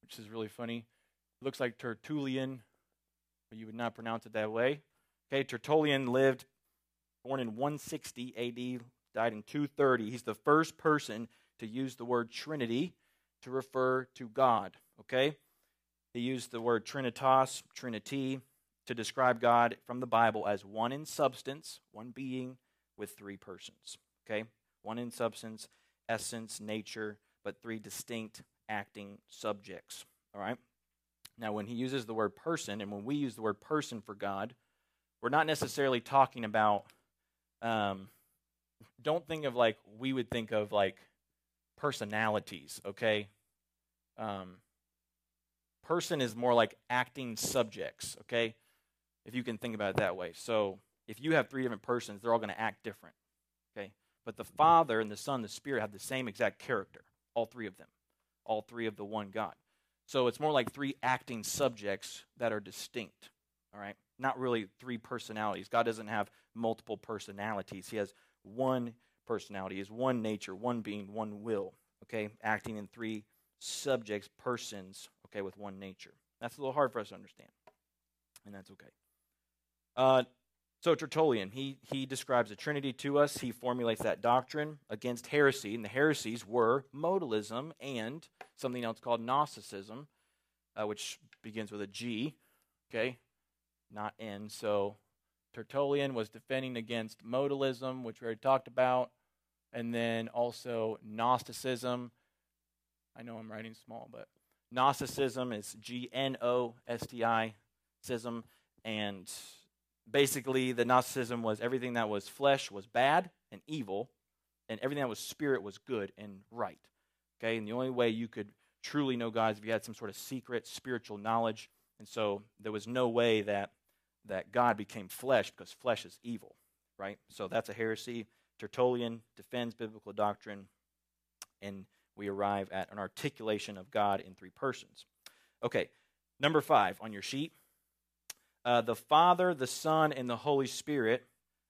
which 0.02 0.18
is 0.18 0.28
really 0.28 0.48
funny. 0.48 0.88
It 1.42 1.46
looks 1.46 1.60
like 1.60 1.78
Tertullian, 1.78 2.64
but 3.52 3.60
you 3.60 3.68
would 3.68 3.76
not 3.76 3.94
pronounce 3.94 4.26
it 4.26 4.34
that 4.34 4.52
way. 4.52 4.82
Okay, 5.32 5.44
Tertullian 5.44 6.08
lived, 6.08 6.46
born 7.24 7.40
in 7.40 7.56
160 7.56 8.34
AD, 8.36 8.84
died 9.14 9.34
in 9.34 9.44
230. 9.44 10.10
He's 10.10 10.24
the 10.24 10.34
first 10.34 10.76
person 10.76 11.28
to 11.60 11.68
use 11.68 11.96
the 11.96 12.06
word 12.06 12.32
Trinity 12.32 12.94
to 13.44 13.52
refer 13.52 14.06
to 14.16 14.28
God. 14.28 14.78
Okay? 15.00 15.38
He 16.14 16.20
used 16.20 16.52
the 16.52 16.62
word 16.62 16.86
Trinitas, 16.86 17.64
Trinity, 17.74 18.40
to 18.86 18.94
describe 18.94 19.40
God 19.40 19.78
from 19.86 20.00
the 20.00 20.08
Bible 20.08 20.48
as 20.48 20.66
one 20.66 20.92
in 20.92 21.06
substance, 21.06 21.80
one 21.92 22.12
being 22.12 22.58
with 22.98 23.18
three 23.18 23.38
persons. 23.38 23.98
Okay? 24.26 24.46
One 24.82 24.98
in 24.98 25.12
substance, 25.12 25.68
essence, 26.10 26.60
nature, 26.60 27.18
but 27.44 27.62
three 27.62 27.80
distinct 27.80 28.44
acting 28.70 29.20
subjects. 29.30 30.06
All 30.34 30.42
right? 30.42 30.58
Now, 31.38 31.54
when 31.54 31.66
he 31.66 31.74
uses 31.74 32.06
the 32.06 32.14
word 32.14 32.36
person, 32.36 32.82
and 32.82 32.92
when 32.92 33.06
we 33.06 33.16
use 33.16 33.36
the 33.36 33.42
word 33.42 33.60
person 33.60 34.02
for 34.02 34.14
God, 34.14 34.54
we're 35.22 35.30
not 35.30 35.48
necessarily 35.48 36.00
talking 36.00 36.46
about, 36.46 36.84
um, 37.62 38.10
don't 39.02 39.26
think 39.28 39.46
of 39.46 39.56
like 39.56 39.78
we 39.98 40.14
would 40.14 40.30
think 40.30 40.52
of 40.52 40.72
like 40.72 40.98
personalities, 41.84 42.80
okay? 42.86 43.28
Um, 44.18 44.56
person 45.86 46.22
is 46.22 46.34
more 46.34 46.54
like 46.54 46.78
acting 46.90 47.36
subjects, 47.36 48.16
okay? 48.22 48.56
If 49.26 49.36
you 49.36 49.44
can 49.44 49.58
think 49.58 49.76
about 49.76 49.90
it 49.90 49.96
that 49.98 50.16
way. 50.16 50.32
So 50.34 50.80
if 51.10 51.20
you 51.20 51.36
have 51.36 51.50
three 51.50 51.62
different 51.62 51.82
persons, 51.82 52.22
they're 52.22 52.32
all 52.32 52.40
going 52.40 52.48
to 52.48 52.60
act 52.60 52.86
different, 52.86 53.16
okay? 53.76 53.92
But 54.26 54.38
the 54.38 54.46
Father 54.46 55.02
and 55.02 55.12
the 55.12 55.18
Son 55.18 55.36
and 55.36 55.44
the 55.44 55.50
Spirit 55.50 55.82
have 55.82 55.92
the 55.92 56.00
same 56.00 56.30
exact 56.30 56.58
character, 56.58 57.02
all 57.36 57.46
three 57.46 57.68
of 57.68 57.76
them, 57.76 57.90
all 58.46 58.62
three 58.62 58.88
of 58.88 58.96
the 58.96 59.04
one 59.04 59.30
God. 59.30 59.56
So 60.06 60.28
it's 60.28 60.40
more 60.40 60.54
like 60.54 60.72
three 60.72 60.96
acting 61.04 61.44
subjects 61.44 62.24
that 62.38 62.54
are 62.54 62.62
distinct, 62.62 63.30
all 63.74 63.82
right? 63.82 63.96
Not 64.18 64.40
really 64.40 64.68
three 64.80 64.98
personalities. 64.98 65.68
God 65.68 65.84
doesn't 65.84 66.08
have 66.08 66.32
multiple 66.56 66.96
personalities, 66.96 67.90
He 67.90 67.98
has 67.98 68.14
one 68.44 68.94
personality, 69.26 69.80
is 69.80 69.90
one 69.90 70.22
nature, 70.22 70.56
one 70.56 70.82
being, 70.82 71.14
one 71.14 71.44
will, 71.44 71.74
okay? 72.04 72.30
Acting 72.42 72.78
in 72.78 72.88
three 72.88 73.26
subjects, 73.60 74.30
persons, 74.38 75.10
okay, 75.28 75.42
with 75.42 75.58
one 75.58 75.80
nature. 75.80 76.14
That's 76.42 76.58
a 76.58 76.62
little 76.62 76.74
hard 76.74 76.92
for 76.92 77.00
us 77.00 77.10
to 77.10 77.16
understand, 77.16 77.50
and 78.46 78.54
that's 78.54 78.72
okay. 78.72 78.92
Uh, 79.96 80.24
so 80.82 80.96
Tertullian, 80.96 81.52
he, 81.52 81.78
he 81.82 82.06
describes 82.06 82.50
the 82.50 82.58
Trinity 82.58 82.92
to 82.94 83.18
us. 83.18 83.38
He 83.38 83.54
formulates 83.54 84.02
that 84.02 84.22
doctrine 84.22 84.80
against 84.90 85.28
heresy, 85.28 85.76
and 85.76 85.86
the 85.86 85.90
heresies 85.90 86.46
were 86.46 86.84
modalism 86.94 87.72
and 87.80 88.28
something 88.58 88.84
else 88.84 89.00
called 89.00 89.22
Gnosticism, 89.22 90.08
uh, 90.76 90.86
which 90.86 91.20
begins 91.42 91.72
with 91.72 91.82
a 91.82 91.88
G, 91.88 92.36
okay, 92.92 93.18
not 93.90 94.14
N. 94.20 94.50
So 94.50 94.98
Tertullian 95.54 96.14
was 96.14 96.30
defending 96.30 96.78
against 96.78 97.24
modalism, 97.26 98.04
which 98.04 98.22
we 98.22 98.26
already 98.26 98.40
talked 98.40 98.68
about, 98.68 99.12
and 99.72 99.94
then 99.94 100.28
also 100.30 100.98
Gnosticism. 101.04 102.12
I 103.16 103.24
know 103.24 103.38
I'm 103.38 103.52
writing 103.52 103.76
small, 103.76 104.10
but 104.12 104.28
Gnosticism 104.72 105.54
is 105.54 105.76
G 105.80 106.10
N 106.12 106.38
O 106.42 106.76
S 106.88 107.06
T 107.06 107.24
I 107.24 107.54
sism, 108.06 108.44
and 108.84 109.32
basically 110.10 110.72
the 110.72 110.86
Gnosticism 110.86 111.44
was 111.44 111.62
everything 111.62 111.94
that 111.94 112.10
was 112.10 112.28
flesh 112.28 112.72
was 112.72 112.88
bad 112.88 113.30
and 113.52 113.62
evil, 113.68 114.10
and 114.68 114.80
everything 114.82 115.04
that 115.04 115.10
was 115.10 115.20
spirit 115.20 115.62
was 115.62 115.78
good 115.78 116.12
and 116.18 116.40
right. 116.52 116.80
Okay, 117.40 117.58
and 117.58 117.68
the 117.68 117.74
only 117.74 117.90
way 117.90 118.10
you 118.10 118.28
could 118.28 118.50
truly 118.82 119.16
know 119.16 119.30
God 119.30 119.52
is 119.52 119.60
if 119.60 119.66
you 119.66 119.72
had 119.72 119.86
some 119.86 119.96
sort 119.96 120.10
of 120.10 120.18
secret 120.18 120.66
spiritual 120.66 121.18
knowledge, 121.18 121.70
and 122.00 122.08
so 122.08 122.42
there 122.60 122.72
was 122.72 122.88
no 122.88 123.08
way 123.10 123.42
that 123.44 123.72
that 124.26 124.52
God 124.52 124.78
became 124.78 125.08
flesh 125.08 125.52
because 125.52 125.72
flesh 125.72 126.06
is 126.06 126.20
evil, 126.24 126.56
right? 126.98 127.18
So 127.30 127.48
that's 127.48 127.70
a 127.70 127.74
heresy. 127.74 128.28
Tertullian 128.60 129.22
defends 129.36 129.76
biblical 129.76 130.14
doctrine, 130.14 130.68
and 131.62 131.86
we 132.16 132.28
arrive 132.28 132.70
at 132.72 132.92
an 132.92 133.00
articulation 133.00 133.78
of 133.78 133.92
God 133.92 134.22
in 134.22 134.36
three 134.36 134.52
persons. 134.52 135.06
Okay, 135.64 135.90
number 136.40 136.62
five 136.62 136.98
on 137.02 137.14
your 137.14 137.22
sheet. 137.22 137.54
Uh, 138.66 138.82
the 138.82 138.96
Father, 138.96 139.54
the 139.54 139.68
Son, 139.68 140.14
and 140.14 140.30
the 140.30 140.38
Holy 140.38 140.68
Spirit 140.68 141.26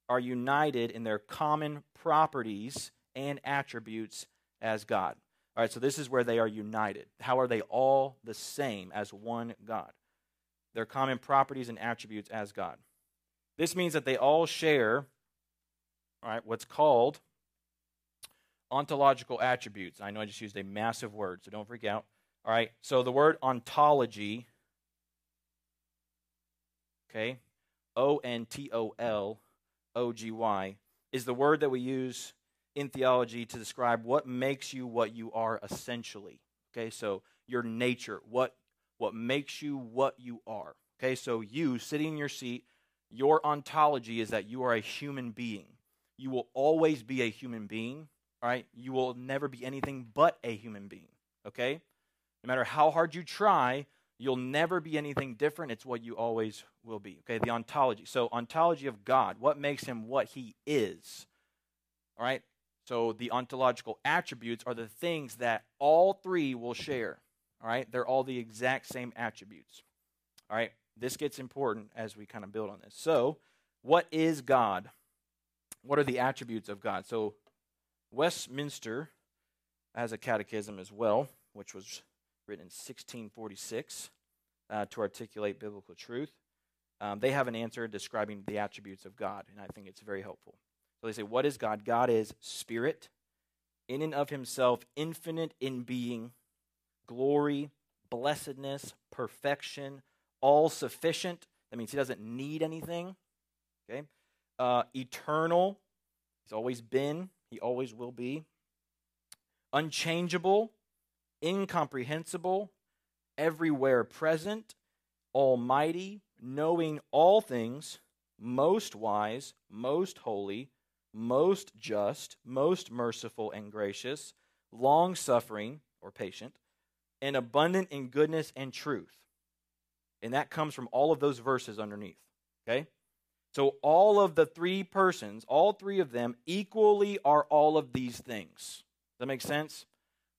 are 0.10 0.20
united 0.20 0.92
in 0.92 1.04
their 1.04 1.20
common 1.20 1.84
properties 2.00 2.92
and 3.16 3.40
attributes 3.44 4.28
as 4.62 4.84
God. 4.84 5.16
All 5.56 5.64
right, 5.64 5.72
so 5.72 5.80
this 5.80 5.98
is 5.98 6.10
where 6.10 6.24
they 6.24 6.40
are 6.40 6.48
united. 6.48 7.06
How 7.20 7.40
are 7.40 7.48
they 7.48 7.62
all 7.62 8.18
the 8.24 8.34
same 8.34 8.92
as 8.94 9.14
one 9.14 9.54
God? 9.66 9.92
Their 10.74 10.86
common 10.86 11.20
properties 11.20 11.70
and 11.70 11.80
attributes 11.80 12.30
as 12.30 12.52
God. 12.52 12.78
This 13.58 13.76
means 13.76 13.94
that 13.94 14.06
they 14.06 14.18
all 14.18 14.46
share 14.46 15.06
right, 16.30 16.46
what's 16.46 16.66
called 16.66 17.20
ontological 18.72 19.42
attributes. 19.42 20.02
I 20.02 20.12
know 20.12 20.22
I 20.22 20.26
just 20.26 20.42
used 20.42 20.58
a 20.58 20.64
massive 20.64 21.14
word, 21.14 21.42
so 21.44 21.52
don't 21.52 21.68
freak 21.68 21.84
out. 21.84 22.06
All 22.46 22.54
right, 22.54 22.72
so 22.82 23.04
the 23.04 23.12
word 23.12 23.38
ontology, 23.42 24.48
okay, 27.10 27.38
O 27.96 28.18
N 28.18 28.46
T 28.46 28.70
O 28.74 28.94
L 29.00 29.40
O 29.96 30.12
G 30.12 30.32
Y, 30.32 30.76
is 31.12 31.26
the 31.26 31.34
word 31.34 31.62
that 31.62 31.70
we 31.70 31.80
use 31.80 32.34
in 32.76 32.90
theology 32.90 33.46
to 33.46 33.58
describe 33.58 34.04
what 34.04 34.28
makes 34.28 34.74
you 34.74 34.88
what 34.88 35.16
you 35.16 35.32
are 35.32 35.60
essentially. 35.64 36.42
Okay, 36.76 36.90
so 36.90 37.22
your 37.48 37.64
nature, 37.64 38.22
what 38.30 38.56
what 39.04 39.14
makes 39.14 39.62
you 39.62 39.76
what 39.76 40.16
you 40.18 40.40
are. 40.48 40.78
Okay, 40.98 41.14
so 41.14 41.42
you 41.42 41.78
sitting 41.78 42.08
in 42.08 42.18
your 42.18 42.30
seat, 42.30 42.64
your 43.12 43.46
ontology 43.46 44.22
is 44.22 44.30
that 44.30 44.48
you 44.48 44.64
are 44.64 44.74
a 44.74 44.80
human 44.80 45.32
being. 45.32 45.66
You 46.18 46.30
will 46.30 46.48
always 46.54 47.04
be 47.04 47.22
a 47.22 47.30
human 47.30 47.68
being, 47.68 48.08
all 48.42 48.48
right? 48.48 48.66
You 48.74 48.94
will 48.94 49.14
never 49.14 49.50
be 49.50 49.66
anything 49.66 50.08
but 50.14 50.38
a 50.42 50.56
human 50.56 50.88
being, 50.88 51.10
okay? 51.46 51.82
No 52.46 52.48
matter 52.48 52.64
how 52.64 52.92
hard 52.92 53.14
you 53.14 53.24
try, 53.24 53.88
you'll 54.20 54.38
never 54.38 54.80
be 54.80 54.98
anything 54.98 55.36
different. 55.36 55.74
It's 55.74 55.86
what 55.86 56.02
you 56.02 56.16
always 56.16 56.64
will 56.86 57.00
be, 57.00 57.20
okay? 57.24 57.40
The 57.44 57.52
ontology. 57.52 58.06
So, 58.06 58.30
ontology 58.32 58.88
of 58.88 59.04
God, 59.04 59.36
what 59.38 59.60
makes 59.60 59.84
him 59.84 60.08
what 60.08 60.28
he 60.28 60.56
is, 60.66 61.28
all 62.18 62.26
right? 62.26 62.42
So, 62.88 63.12
the 63.12 63.32
ontological 63.32 64.00
attributes 64.06 64.64
are 64.66 64.74
the 64.74 64.88
things 64.88 65.36
that 65.36 65.66
all 65.78 66.14
three 66.14 66.56
will 66.56 66.74
share, 66.74 67.20
all 67.64 67.70
right? 67.70 67.90
They're 67.92 68.06
all 68.06 68.24
the 68.24 68.38
exact 68.38 68.88
same 68.88 69.14
attributes, 69.16 69.82
all 70.50 70.58
right? 70.58 70.72
This 70.98 71.18
gets 71.18 71.40
important 71.40 71.92
as 71.96 72.16
we 72.16 72.26
kind 72.26 72.44
of 72.44 72.52
build 72.52 72.70
on 72.70 72.80
this. 72.84 72.94
So, 72.96 73.38
what 73.82 74.06
is 74.12 74.42
God? 74.42 74.90
what 75.84 76.00
are 76.00 76.04
the 76.04 76.20
attributes 76.20 76.70
of 76.70 76.80
God? 76.80 77.06
So, 77.06 77.36
Westminster 78.12 79.10
has 79.96 80.12
a 80.12 80.18
catechism 80.18 80.80
as 80.80 80.92
well, 80.92 81.28
which 81.54 81.74
was 81.74 82.02
written 82.48 82.62
in 82.62 82.66
1646 82.66 84.10
uh, 84.70 84.86
to 84.90 85.02
articulate 85.02 85.60
biblical 85.60 85.96
truth. 85.96 86.32
Um, 87.02 87.20
they 87.20 87.32
have 87.32 87.48
an 87.48 87.56
answer 87.56 87.88
describing 87.88 88.44
the 88.48 88.60
attributes 88.60 89.06
of 89.06 89.16
God, 89.16 89.46
and 89.52 89.60
I 89.60 89.68
think 89.74 89.88
it's 89.88 90.02
very 90.02 90.22
helpful. 90.22 90.56
So 91.02 91.08
they 91.08 91.14
say, 91.14 91.24
What 91.24 91.46
is 91.46 91.58
God? 91.58 91.86
God 91.86 92.10
is 92.10 92.34
spirit, 92.40 93.10
in 93.88 94.02
and 94.02 94.14
of 94.14 94.30
himself, 94.30 94.82
infinite 94.96 95.54
in 95.60 95.82
being, 95.82 96.32
glory, 97.08 97.70
blessedness, 98.10 98.94
perfection, 99.12 100.02
all 100.42 100.70
sufficient. 100.70 101.48
That 101.72 101.78
means 101.78 101.92
he 101.92 101.98
doesn't 101.98 102.22
need 102.22 102.62
anything. 102.62 103.16
Okay? 103.90 104.04
uh, 104.60 104.84
eternal. 104.96 105.80
He's 106.44 106.54
always 106.54 106.82
been, 106.82 107.30
he 107.50 107.60
always 107.60 107.94
will 107.94 108.12
be. 108.12 108.44
Unchangeable, 109.72 110.72
incomprehensible, 111.44 112.72
everywhere 113.38 114.04
present, 114.04 114.76
almighty, 115.34 116.22
knowing 116.40 117.00
all 117.12 117.42
things, 117.42 118.00
most 118.40 118.96
wise, 118.96 119.54
most 119.70 120.20
holy, 120.20 120.70
most 121.14 121.72
just, 121.78 122.38
most 122.46 122.92
merciful 122.92 123.52
and 123.52 123.72
gracious, 123.72 124.34
long 124.72 125.16
suffering 125.16 125.82
or 126.02 126.12
patient, 126.12 126.56
and 127.24 127.38
abundant 127.38 127.88
in 127.90 128.10
goodness 128.10 128.52
and 128.54 128.74
truth. 128.74 129.16
And 130.22 130.34
that 130.34 130.50
comes 130.50 130.74
from 130.74 130.90
all 130.92 131.14
of 131.14 131.22
those 131.22 131.40
verses 131.40 131.80
underneath. 131.80 132.18
Okay? 132.68 132.86
So 133.56 133.76
all 133.82 134.20
of 134.20 134.36
the 134.36 134.46
three 134.46 134.84
persons, 134.84 135.46
all 135.48 135.72
three 135.72 136.00
of 136.00 136.12
them, 136.12 136.36
equally 136.46 137.20
are 137.24 137.46
all 137.50 137.78
of 137.78 137.94
these 137.94 138.20
things. 138.20 138.84
Does 139.14 139.20
that 139.20 139.26
make 139.28 139.42
sense? 139.42 139.86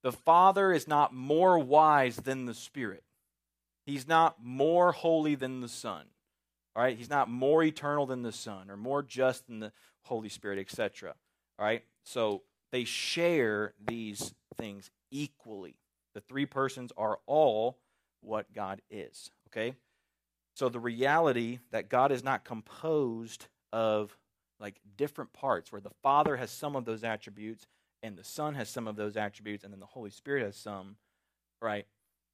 The 0.03 0.13
Father 0.13 0.73
is 0.73 0.87
not 0.87 1.15
more 1.15 1.59
wise 1.59 2.17
than 2.17 2.45
the 2.45 2.53
Spirit. 2.53 3.03
He's 3.87 4.07
not 4.07 4.37
more 4.43 4.93
holy 4.93 5.37
than 5.37 5.63
the 5.63 5.69
Son. 5.69 6.05
All 6.77 6.83
right? 6.83 6.99
He's 6.99 7.09
not 7.09 7.31
more 7.31 7.63
eternal 7.63 8.05
than 8.05 8.23
the 8.23 8.33
Son 8.33 8.71
or 8.71 8.77
more 8.77 9.03
just 9.03 9.47
than 9.47 9.61
the 9.61 9.73
Holy 10.03 10.29
Spirit, 10.29 10.59
etc. 10.59 11.15
All 11.59 11.65
right? 11.65 11.83
So 12.03 12.43
they 12.73 12.85
share 12.85 13.73
these 13.87 14.35
things 14.59 14.91
equally. 15.11 15.77
The 16.15 16.21
three 16.21 16.47
persons 16.47 16.93
are 16.97 17.19
all 17.27 17.79
what 18.21 18.53
God 18.53 18.81
is. 18.91 19.31
Okay? 19.49 19.75
So 20.55 20.69
the 20.69 20.81
reality 20.81 21.59
that 21.73 21.89
God 21.89 22.13
is 22.13 22.23
not 22.23 22.45
composed 22.45 23.47
of 23.73 24.17
like 24.61 24.77
different 24.97 25.33
parts, 25.33 25.73
where 25.73 25.81
the 25.81 25.91
Father 26.03 26.37
has 26.37 26.51
some 26.51 26.77
of 26.77 26.85
those 26.85 27.03
attributes, 27.03 27.67
and 28.03 28.17
the 28.17 28.25
Son 28.25 28.55
has 28.55 28.69
some 28.69 28.87
of 28.87 28.97
those 28.97 29.17
attributes, 29.17 29.65
and 29.65 29.73
then 29.73 29.81
the 29.81 29.87
Holy 29.87 30.11
Spirit 30.11 30.45
has 30.45 30.57
some, 30.57 30.97
right? 31.61 31.87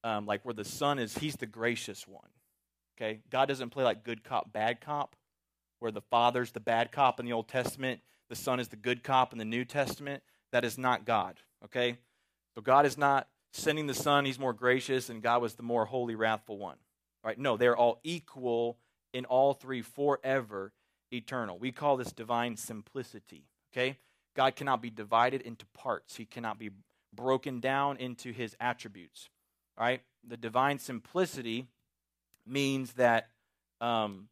Um, 0.05 0.27
like 0.27 0.45
where 0.45 0.55
the 0.55 0.65
Son 0.65 0.99
is, 0.99 1.17
He's 1.17 1.37
the 1.37 1.47
gracious 1.47 2.07
one. 2.07 2.29
Okay? 2.97 3.21
God 3.31 3.47
doesn't 3.47 3.71
play 3.71 3.85
like 3.85 4.05
good 4.05 4.23
cop, 4.23 4.53
bad 4.53 4.81
cop, 4.81 5.17
where 5.79 5.91
the 5.91 6.03
Father's 6.03 6.53
the 6.53 6.61
bad 6.61 6.93
cop 6.93 7.19
in 7.19 7.27
the 7.27 7.33
Old 7.33 7.49
Testament, 7.49 8.01
the 8.29 8.37
Son 8.37 8.61
is 8.61 8.69
the 8.69 8.77
good 8.77 9.03
cop 9.03 9.33
in 9.33 9.39
the 9.39 9.45
New 9.45 9.65
Testament. 9.65 10.23
That 10.53 10.65
is 10.65 10.79
not 10.79 11.05
God. 11.05 11.41
Okay? 11.65 11.99
So 12.55 12.63
God 12.63 12.87
is 12.87 12.97
not 12.97 13.29
sending 13.53 13.87
the 13.87 13.95
Son, 13.95 14.25
He's 14.25 14.39
more 14.39 14.53
gracious, 14.53 15.09
and 15.09 15.23
God 15.23 15.43
was 15.43 15.55
the 15.55 15.63
more 15.63 15.85
holy, 15.85 16.15
wrathful 16.15 16.59
one. 16.59 16.77
Right? 17.25 17.39
No, 17.39 17.57
they're 17.57 17.77
all 17.77 18.01
equal 18.03 18.79
in 19.13 19.25
all 19.25 19.53
three 19.55 19.83
forever 19.83 20.73
eternal. 21.13 21.59
We 21.59 21.73
call 21.73 21.97
this 21.97 22.13
divine 22.13 22.57
simplicity. 22.57 23.45
Okay? 23.73 23.99
God 24.35 24.57
cannot 24.57 24.81
be 24.81 24.91
divided 24.91 25.43
into 25.43 25.67
parts. 25.67 26.17
He 26.17 26.25
cannot 26.25 26.59
be 26.59 26.71
broken 27.13 27.61
down 27.61 27.97
into 27.97 28.33
his 28.33 28.57
attributes. 28.61 29.29
Right? 29.79 30.03
The 30.27 30.37
divine 30.37 30.79
simplicity 30.79 31.69
means 32.47 32.93
that 32.95 33.29
um, 33.81 34.29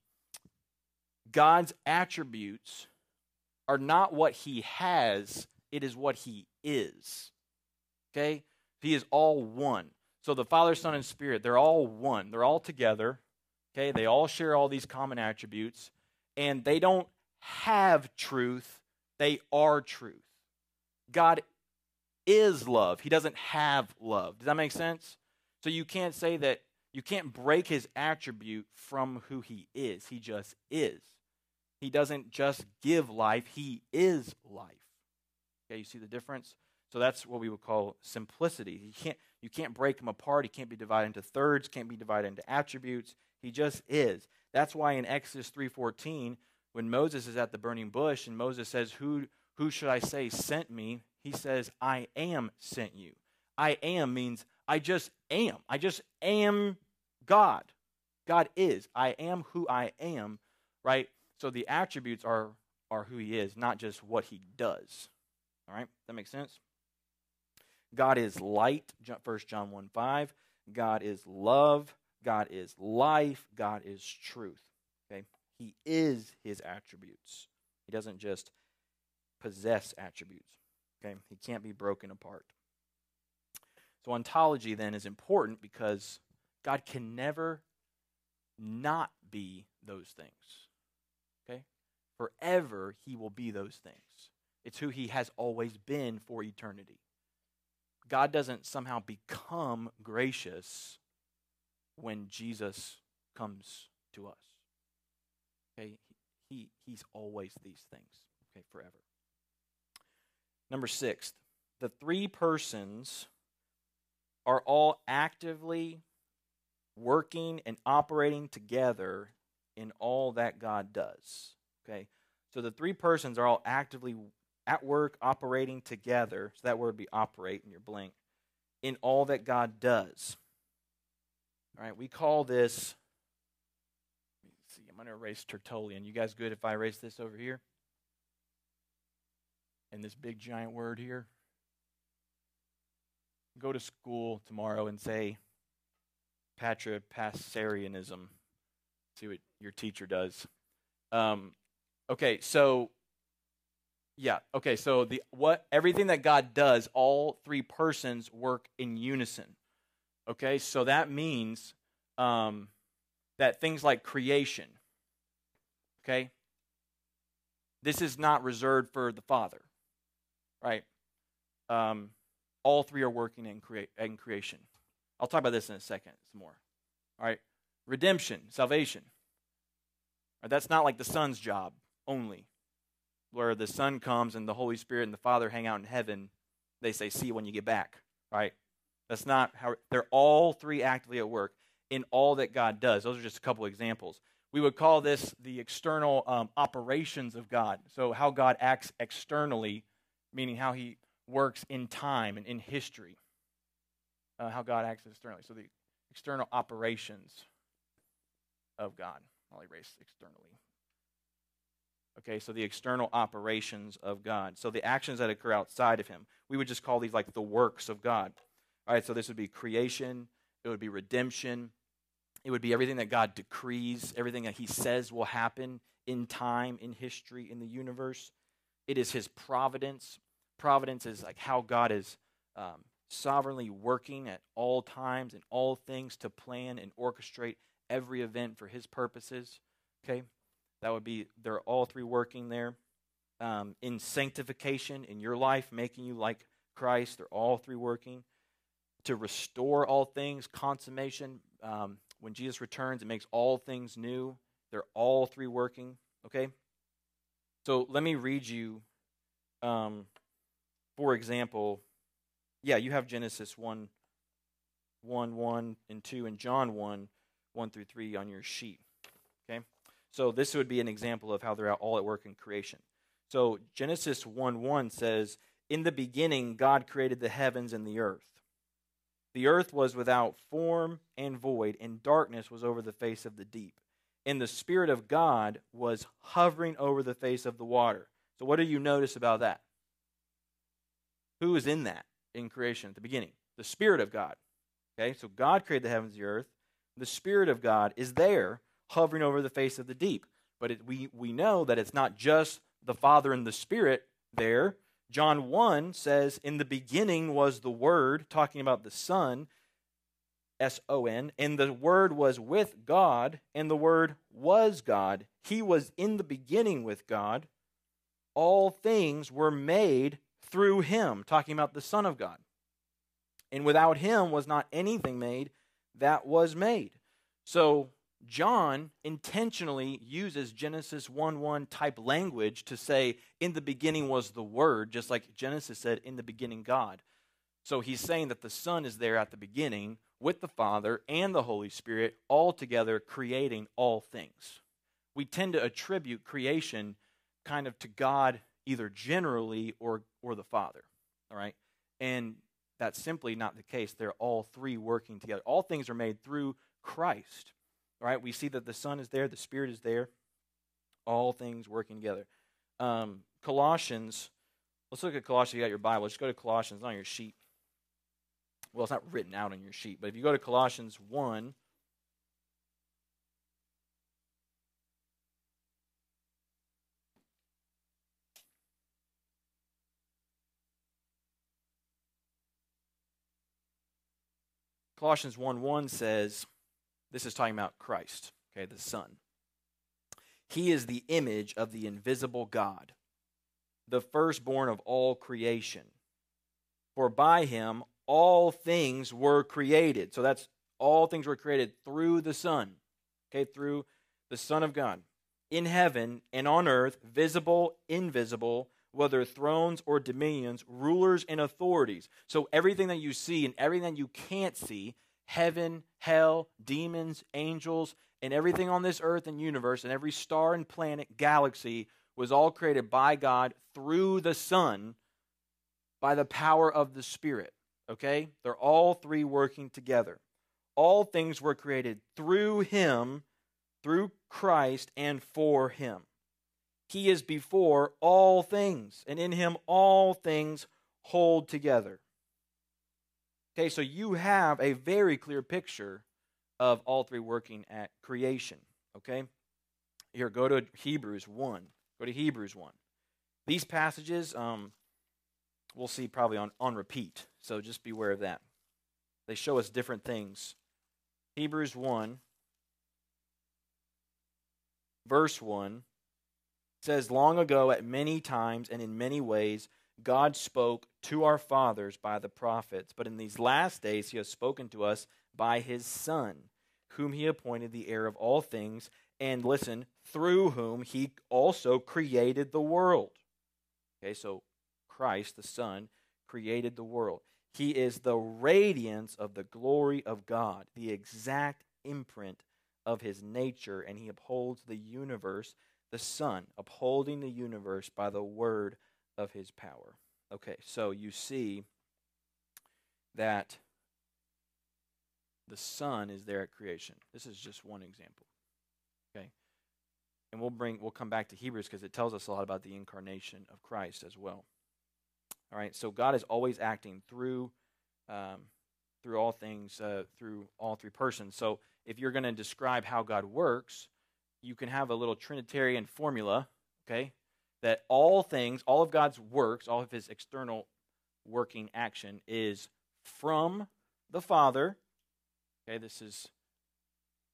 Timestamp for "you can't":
25.70-26.14, 26.92-27.32, 38.84-39.18, 39.42-39.74, 413.98-414.56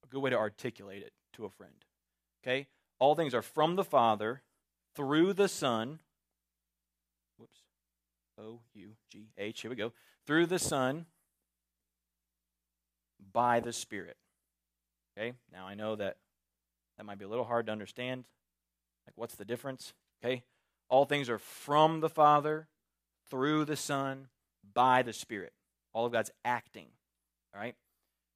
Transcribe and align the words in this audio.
a 0.02 0.06
good 0.08 0.20
way 0.20 0.30
to 0.30 0.36
articulate 0.36 1.02
it 1.02 1.12
to 1.34 1.44
a 1.44 1.50
friend. 1.50 1.74
Okay? 2.42 2.68
All 2.98 3.14
things 3.14 3.34
are 3.34 3.42
from 3.42 3.76
the 3.76 3.84
Father 3.84 4.42
through 4.96 5.34
the 5.34 5.48
Son. 5.48 5.98
Whoops. 7.38 7.60
O 8.38 8.60
U 8.74 8.90
G 9.10 9.28
H. 9.36 9.60
Here 9.60 9.70
we 9.70 9.76
go. 9.76 9.92
Through 10.26 10.46
the 10.46 10.58
Son 10.58 11.06
by 13.32 13.60
the 13.60 13.72
Spirit. 13.72 14.16
Okay? 15.16 15.34
Now 15.52 15.66
I 15.66 15.74
know 15.74 15.96
that 15.96 16.16
that 16.96 17.04
might 17.04 17.18
be 17.18 17.24
a 17.24 17.28
little 17.28 17.44
hard 17.44 17.66
to 17.66 17.72
understand. 17.72 18.24
Like, 19.06 19.14
what's 19.16 19.34
the 19.34 19.44
difference? 19.44 19.92
Okay? 20.24 20.44
All 20.88 21.04
things 21.04 21.28
are 21.28 21.38
from 21.38 22.00
the 22.00 22.08
Father, 22.08 22.68
through 23.30 23.64
the 23.64 23.76
Son, 23.76 24.28
by 24.72 25.02
the 25.02 25.12
Spirit. 25.12 25.52
All 25.92 26.06
of 26.06 26.12
God's 26.12 26.30
acting. 26.44 26.88
All 27.54 27.60
right? 27.60 27.74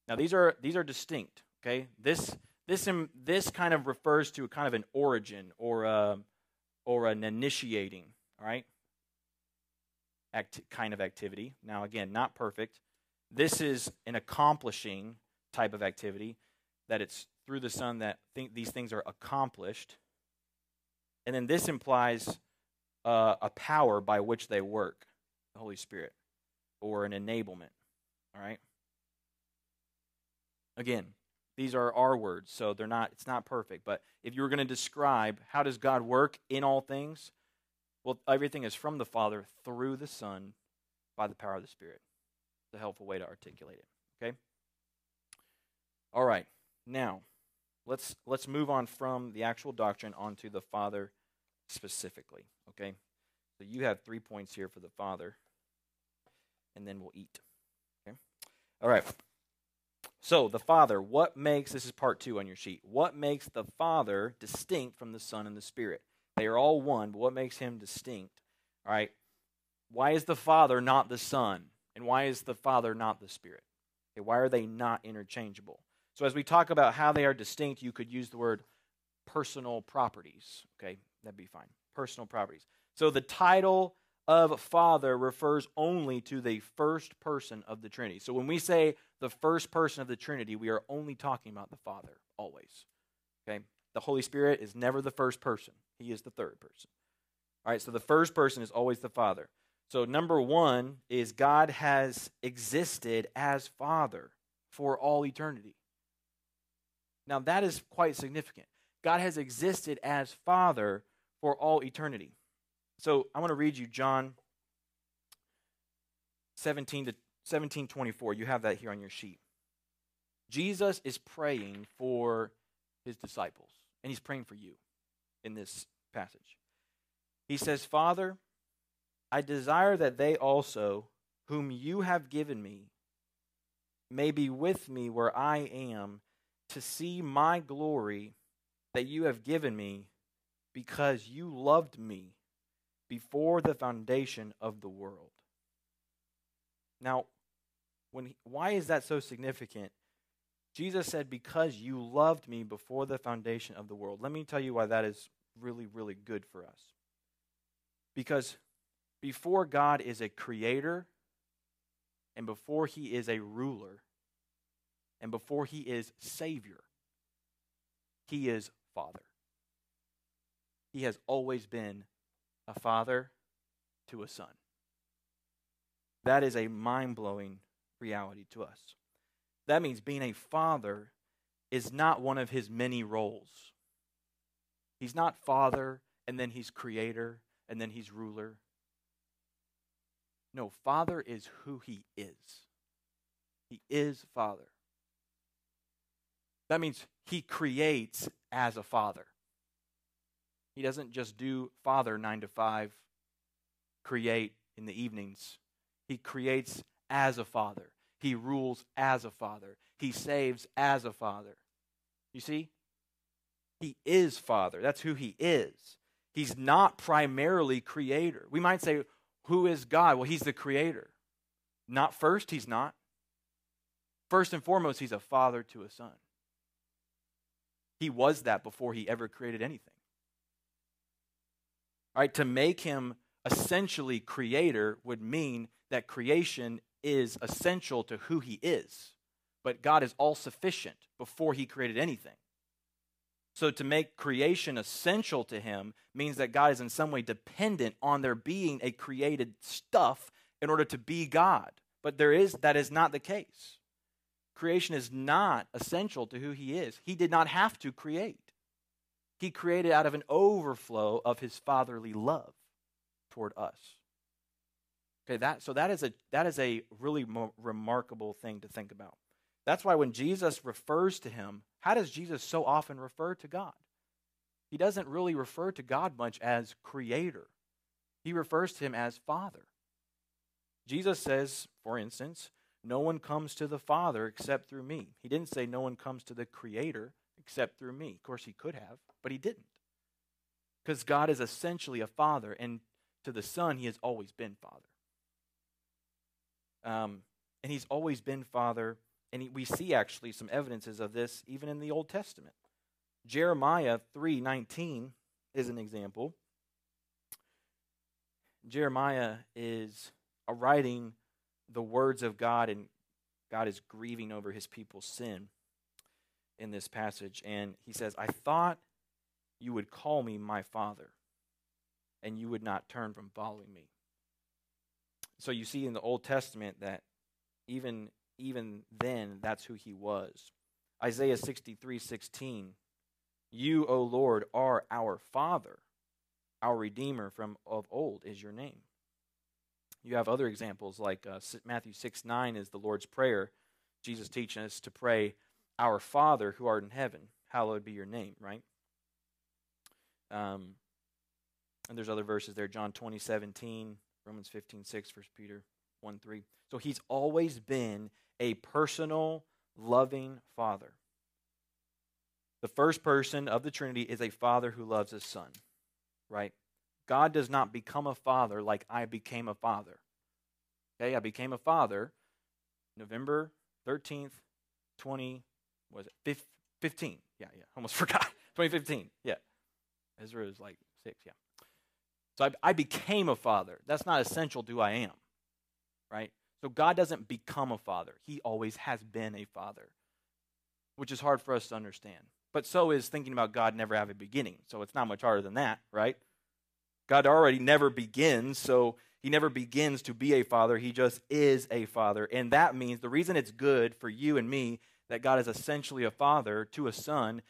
Now 0.06 0.16
these 0.16 0.32
are 0.32 0.54
these 0.60 0.76
are 0.76 0.84
distinct. 0.84 1.42
Okay? 1.62 1.88
This 2.00 2.36
this 2.66 2.88
this 3.24 3.50
kind 3.50 3.74
of 3.74 3.86
refers 3.86 4.30
to 4.32 4.46
kind 4.48 4.66
of 4.66 4.74
an 4.74 4.84
origin 4.92 5.52
or 5.58 5.84
a, 5.84 6.18
or 6.84 7.06
an 7.06 7.24
initiating. 7.24 8.04
All 8.40 8.46
right? 8.46 8.64
Act, 10.34 10.60
kind 10.70 10.92
of 10.92 11.00
activity. 11.00 11.54
Now 11.64 11.84
again, 11.84 12.12
not 12.12 12.34
perfect. 12.34 12.80
This 13.30 13.60
is 13.60 13.92
an 14.06 14.14
accomplishing 14.14 15.16
type 15.52 15.74
of 15.74 15.82
activity 15.82 16.36
that 16.88 17.00
it's 17.00 17.26
through 17.46 17.60
the 17.60 17.70
Son 17.70 17.98
that 17.98 18.18
think 18.34 18.54
these 18.54 18.70
things 18.70 18.92
are 18.92 19.02
accomplished. 19.06 19.96
And 21.28 21.34
then 21.34 21.46
this 21.46 21.68
implies 21.68 22.38
uh, 23.04 23.34
a 23.42 23.50
power 23.50 24.00
by 24.00 24.20
which 24.20 24.48
they 24.48 24.62
work, 24.62 25.04
the 25.52 25.60
Holy 25.60 25.76
Spirit, 25.76 26.14
or 26.80 27.04
an 27.04 27.12
enablement. 27.12 27.68
All 28.34 28.40
right? 28.40 28.58
Again, 30.78 31.08
these 31.58 31.74
are 31.74 31.92
our 31.92 32.16
words, 32.16 32.50
so 32.50 32.72
they're 32.72 32.86
not 32.86 33.10
it's 33.12 33.26
not 33.26 33.44
perfect, 33.44 33.84
but 33.84 34.00
if 34.24 34.34
you 34.34 34.40
were 34.40 34.48
going 34.48 34.56
to 34.56 34.64
describe 34.64 35.38
how 35.48 35.62
does 35.62 35.76
God 35.76 36.00
work 36.00 36.38
in 36.48 36.64
all 36.64 36.80
things? 36.80 37.30
Well, 38.04 38.18
everything 38.26 38.62
is 38.62 38.74
from 38.74 38.96
the 38.96 39.04
Father 39.04 39.44
through 39.62 39.96
the 39.96 40.06
Son 40.06 40.54
by 41.14 41.26
the 41.26 41.34
power 41.34 41.56
of 41.56 41.62
the 41.62 41.68
Spirit. 41.68 42.00
It's 42.64 42.74
a 42.74 42.78
helpful 42.78 43.04
way 43.04 43.18
to 43.18 43.28
articulate 43.28 43.76
it. 43.76 44.24
Okay? 44.24 44.34
All 46.14 46.24
right. 46.24 46.46
Now, 46.86 47.20
let's 47.84 48.16
let's 48.24 48.48
move 48.48 48.70
on 48.70 48.86
from 48.86 49.32
the 49.32 49.42
actual 49.42 49.72
doctrine 49.72 50.14
onto 50.16 50.48
the 50.48 50.62
Father 50.62 51.12
specifically. 51.68 52.46
Okay? 52.70 52.94
So 53.58 53.64
you 53.64 53.84
have 53.84 54.00
three 54.00 54.20
points 54.20 54.54
here 54.54 54.68
for 54.68 54.80
the 54.80 54.90
Father, 54.96 55.36
and 56.74 56.86
then 56.86 57.00
we'll 57.00 57.12
eat. 57.14 57.38
Okay? 58.06 58.16
All 58.82 58.88
right. 58.88 59.04
So, 60.20 60.48
the 60.48 60.58
Father, 60.58 61.00
what 61.00 61.36
makes 61.36 61.72
this 61.72 61.84
is 61.84 61.92
part 61.92 62.20
two 62.20 62.38
on 62.38 62.46
your 62.46 62.56
sheet. 62.56 62.80
What 62.82 63.16
makes 63.16 63.48
the 63.48 63.64
Father 63.78 64.34
distinct 64.40 64.98
from 64.98 65.12
the 65.12 65.20
Son 65.20 65.46
and 65.46 65.56
the 65.56 65.62
Spirit? 65.62 66.02
They 66.36 66.46
are 66.46 66.58
all 66.58 66.82
one, 66.82 67.12
but 67.12 67.18
what 67.18 67.32
makes 67.32 67.58
him 67.58 67.78
distinct? 67.78 68.42
All 68.86 68.92
right. 68.92 69.10
Why 69.90 70.10
is 70.10 70.24
the 70.24 70.36
Father 70.36 70.80
not 70.80 71.08
the 71.08 71.18
Son? 71.18 71.66
And 71.96 72.04
why 72.04 72.24
is 72.24 72.42
the 72.42 72.54
Father 72.54 72.94
not 72.94 73.20
the 73.20 73.28
Spirit? 73.28 73.62
Okay, 74.12 74.24
why 74.24 74.38
are 74.38 74.48
they 74.48 74.66
not 74.66 75.00
interchangeable? 75.04 75.80
So, 76.14 76.26
as 76.26 76.34
we 76.34 76.42
talk 76.42 76.70
about 76.70 76.94
how 76.94 77.12
they 77.12 77.24
are 77.24 77.34
distinct, 77.34 77.82
you 77.82 77.92
could 77.92 78.12
use 78.12 78.28
the 78.28 78.38
word 78.38 78.62
personal 79.26 79.82
properties. 79.82 80.64
Okay, 80.78 80.98
that'd 81.22 81.36
be 81.36 81.46
fine. 81.46 81.66
Personal 81.94 82.26
properties. 82.26 82.66
So, 82.94 83.10
the 83.10 83.20
title 83.20 83.96
of 84.26 84.60
Father 84.60 85.16
refers 85.16 85.66
only 85.76 86.20
to 86.22 86.40
the 86.40 86.60
first 86.76 87.18
person 87.20 87.64
of 87.66 87.80
the 87.80 87.88
Trinity. 87.88 88.20
So, 88.20 88.32
when 88.32 88.46
we 88.46 88.58
say 88.58 88.94
the 89.20 89.30
first 89.30 89.70
person 89.70 90.02
of 90.02 90.08
the 90.08 90.16
Trinity, 90.16 90.56
we 90.56 90.68
are 90.68 90.82
only 90.88 91.14
talking 91.14 91.52
about 91.52 91.70
the 91.70 91.76
Father, 91.76 92.18
always. 92.36 92.86
Okay? 93.48 93.60
The 93.94 94.00
Holy 94.00 94.22
Spirit 94.22 94.60
is 94.60 94.74
never 94.74 95.00
the 95.00 95.10
first 95.10 95.40
person, 95.40 95.74
He 95.98 96.12
is 96.12 96.22
the 96.22 96.30
third 96.30 96.60
person. 96.60 96.90
All 97.64 97.72
right, 97.72 97.82
so 97.82 97.90
the 97.90 98.00
first 98.00 98.34
person 98.34 98.62
is 98.62 98.70
always 98.70 99.00
the 99.00 99.08
Father. 99.08 99.48
So, 99.88 100.04
number 100.04 100.40
one 100.40 100.98
is 101.08 101.32
God 101.32 101.70
has 101.70 102.30
existed 102.42 103.28
as 103.34 103.68
Father 103.78 104.30
for 104.70 104.98
all 104.98 105.24
eternity. 105.24 105.74
Now, 107.26 107.38
that 107.40 107.64
is 107.64 107.82
quite 107.90 108.16
significant. 108.16 108.66
God 109.02 109.20
has 109.20 109.38
existed 109.38 109.98
as 110.02 110.36
Father 110.44 111.04
for 111.40 111.54
all 111.56 111.82
eternity. 111.82 112.32
So, 112.98 113.28
I 113.34 113.40
want 113.40 113.50
to 113.50 113.54
read 113.54 113.76
you 113.78 113.86
John 113.86 114.34
17 116.56 117.06
to 117.06 117.10
1724. 117.10 118.34
You 118.34 118.46
have 118.46 118.62
that 118.62 118.78
here 118.78 118.90
on 118.90 119.00
your 119.00 119.10
sheet. 119.10 119.38
Jesus 120.50 121.00
is 121.04 121.18
praying 121.18 121.86
for 121.98 122.52
his 123.04 123.16
disciples, 123.16 123.70
and 124.02 124.10
he's 124.10 124.20
praying 124.20 124.44
for 124.44 124.54
you 124.54 124.72
in 125.44 125.54
this 125.54 125.86
passage. 126.12 126.56
He 127.48 127.56
says, 127.56 127.84
Father, 127.84 128.36
I 129.30 129.40
desire 129.40 129.96
that 129.96 130.18
they 130.18 130.36
also, 130.36 131.06
whom 131.46 131.70
you 131.70 132.00
have 132.02 132.30
given 132.30 132.62
me, 132.62 132.90
may 134.10 134.30
be 134.30 134.50
with 134.50 134.88
me 134.88 135.10
where 135.10 135.36
I 135.36 135.58
am 135.58 136.20
to 136.70 136.80
see 136.80 137.22
my 137.22 137.60
glory 137.60 138.34
that 138.94 139.06
you 139.06 139.24
have 139.24 139.44
given 139.44 139.76
me 139.76 140.06
because 140.78 141.26
you 141.26 141.52
loved 141.52 141.98
me 141.98 142.36
before 143.08 143.60
the 143.60 143.74
foundation 143.74 144.54
of 144.60 144.80
the 144.80 144.88
world. 144.88 145.32
Now, 147.00 147.24
when 148.12 148.26
he, 148.26 148.36
why 148.44 148.70
is 148.70 148.86
that 148.86 149.02
so 149.02 149.18
significant? 149.18 149.90
Jesus 150.76 151.08
said, 151.08 151.28
Because 151.28 151.74
you 151.74 152.00
loved 152.00 152.48
me 152.48 152.62
before 152.62 153.06
the 153.06 153.18
foundation 153.18 153.74
of 153.74 153.88
the 153.88 153.96
world. 153.96 154.22
Let 154.22 154.30
me 154.30 154.44
tell 154.44 154.60
you 154.60 154.72
why 154.72 154.86
that 154.86 155.04
is 155.04 155.30
really, 155.60 155.88
really 155.92 156.14
good 156.14 156.46
for 156.46 156.64
us. 156.64 156.78
Because 158.14 158.56
before 159.20 159.64
God 159.64 160.00
is 160.00 160.20
a 160.20 160.28
creator, 160.28 161.08
and 162.36 162.46
before 162.46 162.86
he 162.86 163.14
is 163.14 163.28
a 163.28 163.40
ruler, 163.40 164.04
and 165.20 165.32
before 165.32 165.64
he 165.64 165.80
is 165.80 166.12
Savior, 166.20 166.84
he 168.28 168.48
is 168.48 168.70
Father. 168.94 169.22
He 170.92 171.02
has 171.02 171.18
always 171.26 171.66
been 171.66 172.04
a 172.66 172.78
father 172.78 173.30
to 174.08 174.22
a 174.22 174.28
son. 174.28 174.48
That 176.24 176.42
is 176.42 176.56
a 176.56 176.68
mind 176.68 177.16
blowing 177.16 177.60
reality 178.00 178.46
to 178.52 178.62
us. 178.64 178.78
That 179.66 179.82
means 179.82 180.00
being 180.00 180.22
a 180.22 180.32
father 180.32 181.12
is 181.70 181.92
not 181.92 182.20
one 182.20 182.38
of 182.38 182.50
his 182.50 182.70
many 182.70 183.02
roles. 183.02 183.72
He's 184.98 185.14
not 185.14 185.38
father, 185.38 186.00
and 186.26 186.40
then 186.40 186.50
he's 186.50 186.70
creator, 186.70 187.40
and 187.68 187.80
then 187.80 187.90
he's 187.90 188.12
ruler. 188.12 188.56
No, 190.54 190.70
father 190.84 191.20
is 191.20 191.48
who 191.64 191.80
he 191.84 192.04
is. 192.16 192.66
He 193.68 193.80
is 193.90 194.24
father. 194.34 194.68
That 196.68 196.80
means 196.80 197.06
he 197.26 197.42
creates 197.42 198.28
as 198.50 198.76
a 198.76 198.82
father. 198.82 199.26
He 200.78 200.84
doesn't 200.84 201.10
just 201.10 201.36
do 201.36 201.72
father 201.82 202.16
nine 202.18 202.42
to 202.42 202.46
five, 202.46 202.92
create 204.04 204.52
in 204.76 204.86
the 204.86 205.02
evenings. 205.02 205.58
He 206.06 206.18
creates 206.18 206.84
as 207.10 207.36
a 207.36 207.44
father. 207.44 207.90
He 208.20 208.36
rules 208.36 208.84
as 208.96 209.24
a 209.24 209.32
father. 209.32 209.76
He 209.98 210.12
saves 210.12 210.68
as 210.76 211.04
a 211.04 211.12
father. 211.12 211.56
You 212.32 212.40
see? 212.40 212.68
He 213.80 213.96
is 214.06 214.38
father. 214.38 214.80
That's 214.80 215.00
who 215.00 215.14
he 215.14 215.34
is. 215.40 215.96
He's 216.32 216.56
not 216.56 216.96
primarily 216.96 217.80
creator. 217.80 218.46
We 218.48 218.60
might 218.60 218.80
say, 218.80 219.02
who 219.46 219.66
is 219.66 219.84
God? 219.84 220.16
Well, 220.16 220.30
he's 220.30 220.42
the 220.42 220.52
creator. 220.52 221.10
Not 221.88 222.14
first, 222.14 222.52
he's 222.52 222.68
not. 222.68 222.94
First 224.30 224.52
and 224.52 224.62
foremost, 224.62 225.00
he's 225.00 225.10
a 225.10 225.18
father 225.18 225.64
to 225.72 225.82
a 225.82 225.90
son. 225.90 226.12
He 227.98 228.10
was 228.10 228.42
that 228.42 228.62
before 228.62 228.94
he 228.94 229.08
ever 229.08 229.26
created 229.26 229.60
anything. 229.60 229.94
Right, 232.16 232.34
to 232.34 232.44
make 232.44 232.80
him 232.80 233.14
essentially 233.44 234.18
creator 234.18 234.98
would 235.04 235.22
mean 235.22 235.68
that 235.90 236.06
creation 236.08 236.80
is 237.02 237.38
essential 237.40 238.02
to 238.04 238.16
who 238.16 238.40
he 238.40 238.58
is. 238.62 239.12
but 239.68 239.82
God 239.82 240.02
is 240.02 240.14
all 240.16 240.34
sufficient 240.34 240.96
before 241.18 241.52
he 241.52 241.66
created 241.66 241.98
anything. 241.98 242.32
So 243.54 243.70
to 243.70 243.84
make 243.84 244.16
creation 244.16 244.78
essential 244.78 245.44
to 245.44 245.60
him 245.60 245.92
means 246.14 246.36
that 246.36 246.52
God 246.52 246.72
is 246.72 246.80
in 246.80 246.88
some 246.88 247.10
way 247.10 247.20
dependent 247.20 247.96
on 248.00 248.22
there 248.22 248.34
being 248.34 248.80
a 248.82 248.92
created 248.92 249.54
stuff 249.60 250.30
in 250.62 250.70
order 250.70 250.86
to 250.86 250.96
be 250.96 251.26
God. 251.26 251.70
But 252.02 252.16
there 252.16 252.32
is 252.32 252.52
that 252.62 252.76
is 252.76 252.90
not 252.90 253.12
the 253.12 253.18
case. 253.18 253.78
Creation 254.54 254.94
is 254.94 255.12
not 255.12 255.66
essential 255.74 256.26
to 256.28 256.38
who 256.38 256.52
he 256.52 256.78
is. 256.78 257.00
He 257.04 257.14
did 257.14 257.30
not 257.30 257.48
have 257.48 257.78
to 257.80 257.92
create. 257.92 258.47
He 259.38 259.50
created 259.50 259.92
out 259.92 260.06
of 260.06 260.14
an 260.14 260.24
overflow 260.28 261.20
of 261.24 261.38
his 261.38 261.56
fatherly 261.58 262.12
love 262.12 262.52
toward 263.30 263.52
us. 263.56 263.96
Okay, 265.26 265.36
that 265.36 265.62
so 265.62 265.72
that 265.74 265.90
is 265.90 266.02
a 266.02 266.12
that 266.32 266.46
is 266.46 266.58
a 266.58 266.82
really 266.98 267.24
mo- 267.24 267.52
remarkable 267.62 268.32
thing 268.32 268.60
to 268.60 268.68
think 268.68 268.90
about. 268.90 269.16
That's 269.66 269.84
why 269.84 269.94
when 269.94 270.12
Jesus 270.12 270.64
refers 270.64 271.18
to 271.20 271.28
him, 271.28 271.62
how 271.80 271.94
does 271.94 272.10
Jesus 272.10 272.42
so 272.42 272.64
often 272.64 272.98
refer 272.98 273.34
to 273.36 273.48
God? 273.48 273.74
He 274.70 274.78
doesn't 274.78 275.06
really 275.08 275.34
refer 275.34 275.70
to 275.72 275.82
God 275.82 276.18
much 276.18 276.38
as 276.40 276.74
creator. 276.82 277.48
He 278.24 278.32
refers 278.32 278.72
to 278.74 278.84
him 278.84 278.94
as 278.94 279.18
father. 279.26 279.66
Jesus 280.86 281.18
says, 281.18 281.68
for 281.84 281.98
instance, 281.98 282.50
no 282.82 282.98
one 282.98 283.18
comes 283.18 283.54
to 283.56 283.66
the 283.66 283.78
Father 283.78 284.26
except 284.26 284.68
through 284.68 284.84
me. 284.84 285.08
He 285.22 285.28
didn't 285.28 285.52
say 285.52 285.66
no 285.66 285.80
one 285.80 285.96
comes 285.96 286.24
to 286.24 286.34
the 286.34 286.46
creator 286.46 287.12
except 287.48 287.78
through 287.78 287.94
me. 287.94 288.10
Of 288.10 288.22
course, 288.22 288.44
he 288.44 288.52
could 288.52 288.74
have, 288.74 288.98
but 289.22 289.32
he 289.32 289.38
didn't. 289.38 289.64
Because 290.84 291.02
God 291.02 291.30
is 291.30 291.40
essentially 291.40 292.00
a 292.02 292.06
father, 292.06 292.52
and 292.52 292.80
to 293.24 293.32
the 293.32 293.42
Son, 293.42 293.78
he 293.78 293.86
has 293.86 293.98
always 294.02 294.32
been 294.32 294.54
father. 294.60 294.84
Um, 296.84 297.22
and 297.62 297.72
he's 297.72 297.86
always 297.88 298.20
been 298.20 298.44
father 298.44 298.98
and 299.32 299.50
we 299.52 299.64
see 299.64 299.92
actually 299.92 300.32
some 300.32 300.48
evidences 300.52 301.00
of 301.00 301.12
this 301.12 301.42
even 301.46 301.68
in 301.68 301.80
the 301.80 301.90
Old 301.90 302.08
Testament. 302.08 302.54
Jeremiah 303.26 304.00
3:19 304.14 305.12
is 305.54 305.68
an 305.68 305.76
example. 305.76 306.34
Jeremiah 308.66 309.38
is 309.54 310.12
writing 310.48 311.14
the 311.68 311.82
words 311.82 312.22
of 312.22 312.36
God 312.36 312.70
and 312.70 312.88
God 313.50 313.68
is 313.68 313.80
grieving 313.80 314.32
over 314.32 314.52
his 314.52 314.66
people's 314.66 315.04
sin 315.04 315.48
in 316.58 316.70
this 316.70 316.88
passage 316.88 317.42
and 317.44 317.74
he 317.84 317.92
says, 317.92 318.14
"I 318.16 318.26
thought 318.26 318.78
you 319.60 319.72
would 319.72 319.90
call 319.90 320.22
me 320.22 320.38
my 320.38 320.62
father 320.62 321.10
and 322.22 322.38
you 322.38 322.48
would 322.50 322.62
not 322.62 322.88
turn 322.88 323.14
from 323.14 323.30
following 323.30 323.72
me." 323.72 323.88
So 325.38 325.50
you 325.50 325.64
see 325.64 325.86
in 325.86 325.92
the 325.92 326.00
Old 326.00 326.24
Testament 326.24 326.80
that 326.80 327.02
even 327.66 328.10
even 328.38 328.82
then, 328.96 329.38
that's 329.42 329.64
who 329.64 329.74
he 329.74 329.92
was. 329.92 330.52
Isaiah 331.02 331.36
63 331.36 331.98
16. 331.98 332.70
You, 333.50 333.86
O 333.86 334.02
Lord, 334.02 334.44
are 334.54 334.84
our 334.90 335.18
Father. 335.32 335.80
Our 336.62 336.76
Redeemer 336.76 337.30
from 337.30 337.56
of 337.66 337.86
old 337.90 338.22
is 338.24 338.42
your 338.42 338.52
name. 338.52 338.80
You 340.02 340.16
have 340.16 340.28
other 340.28 340.46
examples 340.46 340.98
like 340.98 341.26
uh, 341.26 341.40
Matthew 341.64 341.92
6 341.92 342.24
9 342.24 342.56
is 342.56 342.70
the 342.70 342.78
Lord's 342.78 343.06
Prayer. 343.06 343.50
Jesus 344.02 344.28
teaching 344.28 344.62
us 344.62 344.80
to 344.80 344.90
pray, 344.90 345.34
Our 345.78 345.98
Father 345.98 346.54
who 346.58 346.66
art 346.66 346.84
in 346.84 346.90
heaven, 346.90 347.20
hallowed 347.48 347.84
be 347.84 347.92
your 347.92 348.06
name, 348.06 348.34
right? 348.40 348.62
Um, 350.30 350.74
and 351.88 351.96
there's 351.96 352.08
other 352.08 352.24
verses 352.24 352.54
there 352.54 352.68
John 352.68 352.92
20 352.92 353.18
17, 353.18 353.96
Romans 354.26 354.48
15 354.48 354.84
6, 354.84 355.16
1 355.16 355.24
Peter 355.36 355.62
1 356.00 356.18
3. 356.18 356.44
So 356.70 356.78
he's 356.78 357.00
always 357.08 357.60
been 357.60 358.10
a 358.40 358.54
personal, 358.54 359.44
loving 359.76 360.40
father. 360.54 360.92
The 362.60 362.68
first 362.68 363.02
person 363.02 363.48
of 363.48 363.62
the 363.62 363.70
Trinity 363.70 364.02
is 364.02 364.20
a 364.20 364.30
father 364.30 364.72
who 364.72 364.84
loves 364.84 365.12
his 365.12 365.24
son, 365.24 365.48
right? 366.28 366.52
God 367.06 367.32
does 367.32 367.48
not 367.48 367.72
become 367.72 368.06
a 368.06 368.14
father 368.14 368.60
like 368.60 368.84
I 368.90 369.06
became 369.06 369.48
a 369.48 369.54
father. 369.54 370.00
Okay, 371.00 371.14
I 371.14 371.20
became 371.20 371.52
a 371.52 371.58
father 371.58 372.12
November 372.96 373.52
13th, 373.86 374.32
20, 374.98 375.44
was 375.92 376.06
it 376.06 376.38
15? 376.80 377.18
Yeah, 377.38 377.46
yeah, 377.56 377.64
almost 377.76 377.94
forgot. 377.96 378.22
2015, 378.56 379.10
yeah. 379.24 379.34
Ezra 380.22 380.46
is 380.46 380.58
like 380.58 380.76
six, 381.04 381.16
yeah. 381.24 381.32
So 382.36 382.46
I, 382.46 382.50
I 382.62 382.72
became 382.72 383.28
a 383.28 383.36
father. 383.36 383.80
That's 383.86 384.06
not 384.06 384.20
essential 384.20 384.62
to 384.62 384.72
who 384.72 384.80
I 384.80 384.92
am, 384.92 385.12
right? 386.10 386.30
So 386.62 386.68
God 386.68 386.96
doesn't 386.96 387.28
become 387.28 387.72
a 387.72 387.78
father, 387.78 388.14
He 388.26 388.40
always 388.44 388.76
has 388.76 389.02
been 389.02 389.34
a 389.34 389.44
father, 389.44 389.88
which 390.96 391.12
is 391.12 391.20
hard 391.20 391.40
for 391.40 391.54
us 391.54 391.68
to 391.68 391.76
understand. 391.76 392.24
But 392.52 392.66
so 392.66 392.90
is 392.90 393.08
thinking 393.08 393.32
about 393.32 393.52
God 393.52 393.76
never 393.76 393.94
have 393.94 394.10
a 394.10 394.14
beginning. 394.14 394.56
So 394.68 394.82
it's 394.82 394.94
not 394.94 395.06
much 395.06 395.20
harder 395.20 395.42
than 395.42 395.54
that, 395.54 395.80
right? 395.92 396.16
God 397.08 397.26
already 397.26 397.58
never 397.58 397.90
begins, 397.90 398.58
so 398.58 398.96
he 399.22 399.30
never 399.30 399.48
begins 399.48 400.02
to 400.02 400.14
be 400.14 400.34
a 400.34 400.42
father. 400.42 400.78
He 400.78 400.92
just 400.92 401.20
is 401.28 401.66
a 401.70 401.86
father. 401.86 402.28
And 402.30 402.52
that 402.52 402.74
means 402.74 403.00
the 403.00 403.08
reason 403.08 403.36
it's 403.36 403.50
good 403.50 403.94
for 403.94 404.08
you 404.08 404.36
and 404.36 404.48
me 404.48 404.80
that 405.08 405.22
God 405.22 405.38
is 405.38 405.48
essentially 405.48 406.04
a 406.04 406.10
father 406.10 406.64
to 406.72 406.86
a 406.86 406.92
son, 406.92 407.42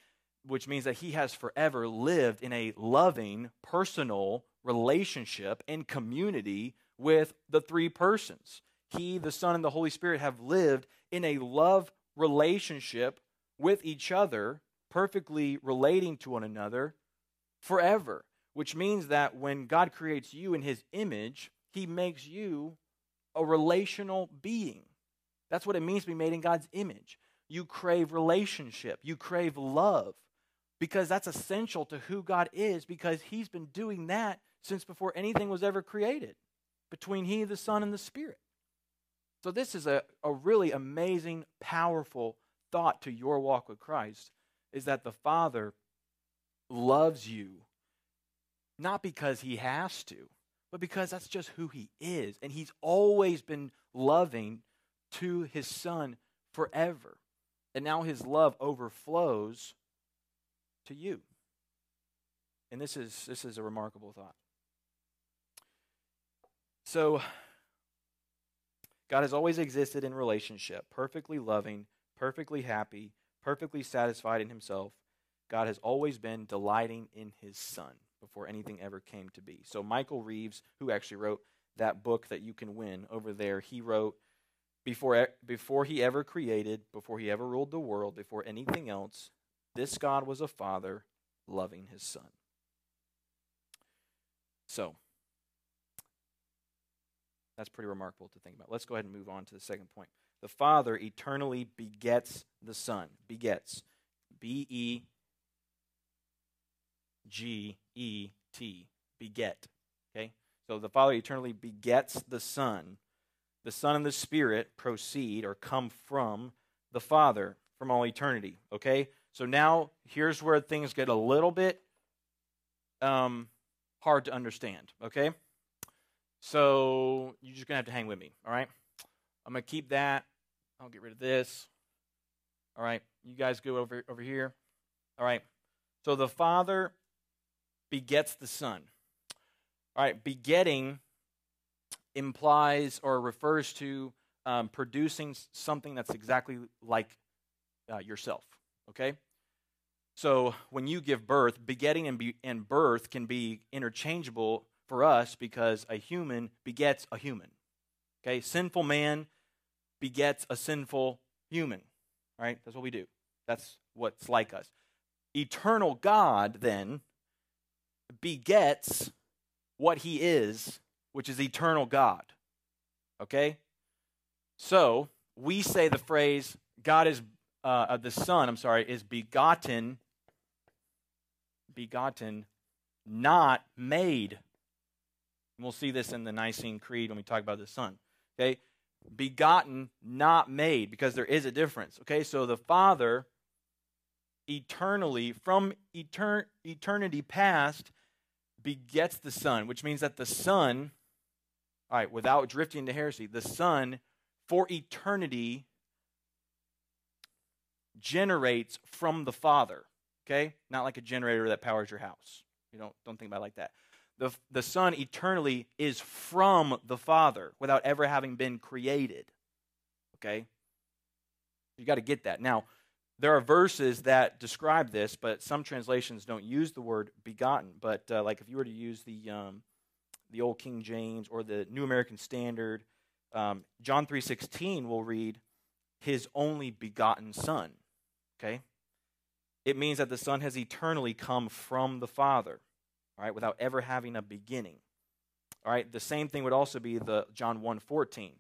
which 0.47 0.69
means 0.69 0.85
that 0.85 0.99
he 0.99 1.13
has 1.13 1.35
forever 1.35 1.87
lived 1.89 2.43
in 2.43 2.53
a 2.53 2.73
loving, 2.77 3.51
personal 3.63 4.45
relationship 4.65 5.63
and 5.67 5.87
community 5.87 6.75
with 6.99 7.35
the 7.49 7.61
three 7.61 7.89
persons. 7.89 8.63
He, 8.91 9.19
the 9.19 9.33
Son, 9.33 9.55
and 9.55 9.63
the 9.63 9.71
Holy 9.71 9.91
Spirit 9.91 10.21
have 10.21 10.41
lived 10.41 10.87
in 11.11 11.25
a 11.25 11.39
love 11.39 11.93
relationship 12.17 13.21
with 13.59 13.85
each 13.85 14.11
other, 14.11 14.61
perfectly 14.91 15.59
relating 15.63 16.17
to 16.19 16.31
one 16.31 16.45
another 16.45 16.95
forever. 17.61 18.25
Which 18.55 18.75
means 18.75 19.09
that 19.09 19.37
when 19.37 19.67
God 19.67 19.93
creates 19.93 20.35
you 20.35 20.55
in 20.55 20.63
His 20.63 20.83
image, 20.93 21.53
He 21.71 21.87
makes 21.87 22.27
you 22.27 22.77
a 23.35 23.45
relational 23.45 24.31
being. 24.43 24.83
That's 25.51 25.67
what 25.67 25.77
it 25.77 25.81
means 25.81 26.03
to 26.03 26.09
be 26.09 26.15
made 26.15 26.33
in 26.33 26.41
God's 26.41 26.69
image. 26.73 27.19
You 27.49 27.65
crave 27.65 28.13
relationship, 28.13 29.01
you 29.03 29.17
crave 29.17 29.57
love, 29.57 30.15
because 30.79 31.09
that's 31.09 31.27
essential 31.27 31.85
to 31.87 31.99
who 31.99 32.23
God 32.23 32.49
is, 32.53 32.85
because 32.85 33.23
He's 33.23 33.49
been 33.49 33.67
doing 33.67 34.09
that 34.09 34.41
since 34.63 34.85
before 34.85 35.13
anything 35.17 35.49
was 35.49 35.63
ever 35.63 35.83
created 35.83 36.37
between 36.91 37.25
He, 37.25 37.45
the 37.45 37.57
Son, 37.57 37.83
and 37.83 37.93
the 37.93 37.99
Spirit. 37.99 38.39
So, 39.43 39.51
this 39.51 39.75
is 39.75 39.87
a, 39.87 40.03
a 40.23 40.33
really 40.33 40.73
amazing, 40.73 41.45
powerful 41.61 42.37
thought 42.71 43.03
to 43.03 43.13
your 43.13 43.41
walk 43.41 43.69
with 43.69 43.79
Christ 43.79 44.31
is 44.73 44.85
that 44.85 45.05
the 45.05 45.13
Father 45.13 45.73
loves 46.69 47.29
you 47.29 47.63
not 48.79 49.03
because 49.03 49.41
he 49.41 49.57
has 49.57 50.05
to, 50.05 50.29
but 50.71 50.81
because 50.81 51.11
that's 51.11 51.29
just 51.29 51.49
who 51.51 51.69
he 51.69 51.91
is. 52.01 52.39
And 52.43 52.53
he's 52.53 52.73
always 52.81 53.43
been 53.43 53.73
loving 53.93 54.61
to 55.13 55.43
his 55.43 55.67
Son 55.67 56.17
forever. 56.53 57.17
And 57.79 57.85
now 57.85 58.03
his 58.03 58.27
love 58.27 58.57
overflows 58.59 59.75
to 60.87 60.95
you. 60.95 61.21
And 62.73 62.81
this 62.81 62.97
is, 62.97 63.25
this 63.27 63.45
is 63.45 63.57
a 63.57 63.63
remarkable 63.63 64.11
thought. 64.11 64.35
So, 66.85 67.23
God 69.09 69.21
has 69.21 69.33
always 69.33 69.61
existed 69.61 70.03
in 70.03 70.13
relationship, 70.13 70.87
perfectly 70.91 71.39
loving, 71.39 71.87
perfectly 72.19 72.63
happy, 72.63 73.13
perfectly 73.45 73.85
satisfied 73.85 74.41
in 74.41 74.49
himself. 74.49 74.91
God 75.49 75.69
has 75.69 75.79
always 75.79 76.19
been 76.19 76.47
delighting 76.47 77.07
in 77.15 77.31
his 77.41 77.59
son 77.59 77.93
before 78.21 78.49
anything 78.49 78.81
ever 78.81 78.99
came 78.99 79.29
to 79.35 79.41
be. 79.41 79.61
So, 79.63 79.85
Michael 79.85 80.25
Reeves, 80.25 80.63
who 80.81 80.91
actually 80.91 81.19
wrote 81.19 81.43
that 81.77 82.03
book 82.03 82.27
that 82.27 82.43
you 82.43 82.55
can 82.55 82.75
win 82.75 83.07
over 83.09 83.33
there, 83.33 83.61
he 83.61 83.81
wrote, 83.81 84.17
before, 84.89 85.29
before 85.45 85.85
he 85.85 86.03
ever 86.03 86.25
created, 86.25 86.81
before 86.95 87.19
he 87.19 87.31
ever 87.31 87.47
ruled 87.47 87.71
the 87.71 87.79
world, 87.79 88.17
before 88.17 88.43
anything 88.47 88.89
else, 88.89 89.31
this 89.75 89.99
God 89.99 90.27
was 90.27 90.41
a 90.41 90.49
father 90.49 91.05
loving 91.47 91.89
his 91.93 92.03
son. 92.03 92.31
So, 94.67 94.97
that's 97.59 97.69
pretty 97.69 97.89
remarkable 97.89 98.29
to 98.29 98.39
think 98.39 98.57
about. 98.57 98.73
Let's 98.73 98.87
go 98.87 98.95
ahead 98.95 99.05
and 99.05 99.13
move 99.13 99.29
on 99.29 99.45
to 99.45 99.55
the 99.55 99.61
second 99.61 99.89
point. 99.95 100.09
The 100.41 100.49
Father 100.49 100.97
eternally 100.97 101.67
begets 101.77 102.47
the 102.63 102.73
Son. 102.73 103.09
Begets. 103.29 103.83
B 104.41 104.67
E 104.71 105.03
G 107.29 107.77
E 107.95 108.31
T. 108.55 108.87
Beget. 109.21 109.67
Okay? 110.17 110.33
So 110.67 110.79
the 110.79 110.89
Father 110.89 111.13
eternally 111.13 111.53
begets 111.53 112.25
the 112.27 112.41
Son. 112.41 112.97
The 113.65 113.73
Son 113.73 113.97
and 113.97 114.07
the 114.07 114.13
Spirit 114.13 114.77
proceed 114.77 115.45
or 115.45 115.55
come 115.55 115.91
from 116.07 116.53
the 116.93 117.01
Father 117.01 117.57
from 117.79 117.91
all 117.91 118.07
eternity. 118.07 118.59
Okay? 118.73 119.09
So 119.33 119.47
now 119.47 119.91
here's 120.05 120.43
where 120.43 120.61
things 120.61 120.93
get 120.93 121.09
a 121.09 121.15
little 121.15 121.51
bit 121.51 121.81
um, 123.03 123.49
hard 124.01 124.25
to 124.27 124.33
understand. 124.33 124.93
Okay? 125.05 125.31
So 126.41 127.35
you're 127.41 127.55
just 127.55 127.67
going 127.67 127.75
to 127.75 127.79
have 127.79 127.87
to 127.87 127.93
hang 127.93 128.07
with 128.07 128.19
me, 128.19 128.33
all 128.47 128.53
right? 128.53 128.69
I'm 129.47 129.53
going 129.53 129.63
to 129.63 129.71
keep 129.71 129.91
that. 129.91 130.25
I'll 130.81 130.89
get 130.89 131.03
rid 131.03 131.13
of 131.13 131.19
this. 131.19 131.69
All 132.77 132.85
right. 132.85 133.03
You 133.25 133.35
guys 133.35 133.61
go 133.61 133.77
over 133.79 134.05
over 134.09 134.23
here. 134.23 134.55
All 135.19 135.25
right. 135.25 135.43
So 136.05 136.15
the 136.15 136.29
Father 136.29 136.93
begets 137.91 138.35
the 138.35 138.47
Son. 138.47 138.83
All 139.97 140.05
right. 140.05 140.23
Begetting 140.23 141.01
implies 142.15 143.01
or 143.03 143.21
refers 143.21 143.73
to 143.75 144.13
um, 144.47 144.69
producing 144.69 145.37
something 145.53 145.95
that's 145.95 146.11
exactly 146.11 146.59
like 146.83 147.17
uh, 147.93 147.99
yourself. 147.99 148.45
Okay? 148.91 149.15
So 150.15 150.55
when 150.71 150.87
you 150.87 151.01
give 151.01 151.27
birth, 151.27 151.65
begetting 151.65 152.09
and, 152.09 152.19
be, 152.19 152.35
and 152.43 152.67
birth 152.67 153.11
can 153.11 153.27
be 153.27 153.61
interchangeable 153.73 154.65
for 154.89 155.05
us 155.05 155.35
because 155.35 155.87
a 155.89 155.97
human 155.97 156.51
begets 156.65 157.07
a 157.13 157.19
human. 157.19 157.49
Okay? 158.23 158.41
Sinful 158.41 158.83
man 158.83 159.27
begets 160.01 160.47
a 160.51 160.57
sinful 160.57 161.21
human. 161.51 161.83
Right? 162.39 162.59
That's 162.65 162.75
what 162.75 162.83
we 162.83 162.91
do. 162.91 163.07
That's 163.47 163.79
what's 163.95 164.29
like 164.29 164.55
us. 164.55 164.69
Eternal 165.35 165.95
God 165.95 166.59
then 166.61 167.01
begets 168.21 169.11
what 169.77 169.99
he 169.99 170.21
is, 170.21 170.81
which 171.13 171.29
is 171.29 171.41
eternal 171.41 171.87
God. 171.87 172.23
Okay? 173.23 173.57
So 174.57 175.09
we 175.37 175.63
say 175.63 175.89
the 175.89 175.99
phrase 175.99 176.57
God 176.83 177.07
is 177.07 177.23
uh, 177.65 177.97
the 177.97 178.11
Son, 178.11 178.49
I'm 178.49 178.57
sorry, 178.57 178.89
is 178.89 179.03
begotten, 179.03 179.99
begotten, 181.75 182.47
not 183.07 183.65
made. 183.77 184.33
And 184.33 185.65
we'll 185.65 185.73
see 185.73 185.91
this 185.91 186.13
in 186.13 186.25
the 186.25 186.33
Nicene 186.33 186.79
Creed 186.79 187.11
when 187.11 187.17
we 187.17 187.23
talk 187.23 187.43
about 187.43 187.59
the 187.59 187.67
Son. 187.67 187.99
Okay? 188.39 188.59
Begotten, 189.15 189.91
not 190.05 190.51
made, 190.51 190.91
because 190.91 191.15
there 191.15 191.25
is 191.25 191.45
a 191.45 191.51
difference. 191.51 191.99
Okay? 192.03 192.23
So 192.23 192.47
the 192.47 192.57
Father 192.57 193.27
eternally, 194.49 195.33
from 195.33 195.73
etern- 195.95 196.45
eternity 196.65 197.23
past, 197.23 197.91
begets 198.63 199.19
the 199.19 199.31
Son, 199.31 199.67
which 199.67 199.85
means 199.85 200.01
that 200.01 200.17
the 200.17 200.27
Son, 200.27 200.91
all 201.91 201.99
right, 201.99 202.11
without 202.13 202.49
drifting 202.49 202.81
into 202.81 202.93
heresy, 202.93 203.27
the 203.27 203.41
Son 203.41 204.01
for 204.49 204.67
eternity 204.71 205.67
generates 207.99 208.79
from 208.85 209.25
the 209.25 209.33
Father. 209.33 209.85
Okay? 210.27 210.55
Not 210.71 210.85
like 210.85 210.99
a 210.99 211.03
generator 211.03 211.49
that 211.49 211.63
powers 211.63 211.91
your 211.91 212.01
house. 212.01 212.43
You 212.73 212.79
don't, 212.79 212.93
don't 213.07 213.19
think 213.19 213.31
about 213.31 213.39
it 213.39 213.43
like 213.43 213.55
that. 213.57 213.71
The, 214.19 214.31
the 214.51 214.63
Son 214.63 214.95
eternally 214.95 215.67
is 215.79 216.01
from 216.01 216.79
the 216.87 216.99
Father 216.99 217.53
without 217.59 217.83
ever 217.85 218.07
having 218.07 218.37
been 218.37 218.59
created. 218.59 219.27
Okay? 220.17 220.45
You 221.79 221.87
got 221.87 221.95
to 221.95 222.01
get 222.01 222.25
that. 222.25 222.41
Now, 222.41 222.65
there 223.19 223.35
are 223.37 223.41
verses 223.41 224.03
that 224.03 224.39
describe 224.39 224.91
this, 224.91 225.17
but 225.17 225.43
some 225.43 225.65
translations 225.65 226.25
don't 226.25 226.45
use 226.45 226.73
the 226.73 226.83
word 226.83 227.11
begotten. 227.25 227.71
But 227.81 228.05
uh, 228.11 228.23
like 228.23 228.41
if 228.41 228.49
you 228.49 228.57
were 228.57 228.65
to 228.65 228.71
use 228.71 229.03
the 229.03 229.31
um, 229.31 229.63
the 230.31 230.41
old 230.41 230.59
King 230.59 230.83
James 230.83 231.29
or 231.29 231.43
the 231.43 231.67
New 231.71 231.85
American 231.85 232.17
Standard, 232.17 232.85
um, 233.33 233.65
John 233.81 234.07
3:16 234.07 234.89
will 234.89 235.05
read 235.05 235.41
his 236.01 236.29
only 236.35 236.71
begotten 236.71 237.33
son. 237.33 237.73
Okay? 238.39 238.63
It 239.65 239.77
means 239.77 239.99
that 239.99 240.09
the 240.09 240.19
son 240.19 240.41
has 240.41 240.57
eternally 240.57 241.13
come 241.15 241.49
from 241.49 242.01
the 242.01 242.07
father, 242.07 242.61
all 243.17 243.25
right, 243.25 243.35
without 243.35 243.57
ever 243.59 243.83
having 243.83 244.17
a 244.17 244.23
beginning. 244.23 244.79
All 245.65 245.73
right? 245.73 245.91
The 245.91 246.01
same 246.01 246.29
thing 246.29 246.45
would 246.45 246.53
also 246.53 246.79
be 246.79 246.99
the 246.99 247.27
John 247.33 247.61
1:14. 247.61 248.37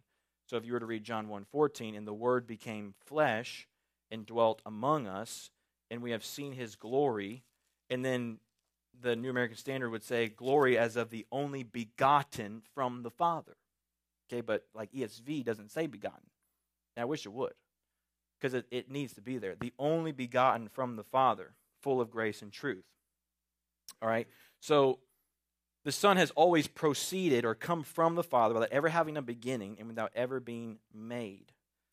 So 0.46 0.56
if 0.56 0.64
you 0.64 0.72
were 0.72 0.80
to 0.80 0.86
read 0.86 1.04
John 1.04 1.28
1:14 1.28 1.94
and 1.94 2.06
the 2.06 2.14
word 2.14 2.46
became 2.46 2.94
flesh 3.04 3.68
and 4.10 4.24
dwelt 4.24 4.62
among 4.64 5.06
us 5.06 5.50
and 5.90 6.02
we 6.02 6.12
have 6.12 6.24
seen 6.24 6.52
his 6.52 6.76
glory 6.76 7.44
and 7.90 8.04
then 8.04 8.40
the 9.00 9.16
New 9.16 9.30
American 9.30 9.56
Standard 9.56 9.90
would 9.90 10.02
say 10.02 10.28
glory 10.28 10.76
as 10.76 10.96
of 10.96 11.10
the 11.10 11.26
only 11.30 11.62
begotten 11.62 12.62
from 12.74 13.02
the 13.02 13.10
Father. 13.10 13.56
Okay, 14.30 14.40
but 14.40 14.64
like 14.74 14.92
ESV 14.92 15.44
doesn't 15.44 15.70
say 15.70 15.86
begotten. 15.86 16.30
And 16.96 17.02
I 17.02 17.06
wish 17.06 17.24
it 17.24 17.32
would, 17.32 17.54
because 18.38 18.54
it, 18.54 18.66
it 18.70 18.90
needs 18.90 19.14
to 19.14 19.20
be 19.20 19.38
there. 19.38 19.54
The 19.58 19.72
only 19.78 20.12
begotten 20.12 20.68
from 20.68 20.96
the 20.96 21.04
Father, 21.04 21.52
full 21.82 22.00
of 22.00 22.10
grace 22.10 22.42
and 22.42 22.52
truth. 22.52 22.84
All 24.02 24.08
right, 24.08 24.28
so 24.60 24.98
the 25.84 25.92
Son 25.92 26.16
has 26.16 26.30
always 26.32 26.66
proceeded 26.66 27.44
or 27.44 27.54
come 27.54 27.82
from 27.82 28.14
the 28.14 28.22
Father 28.22 28.54
without 28.54 28.72
ever 28.72 28.88
having 28.88 29.16
a 29.16 29.22
beginning 29.22 29.76
and 29.78 29.88
without 29.88 30.12
ever 30.14 30.40
being 30.40 30.78
made, 30.92 31.52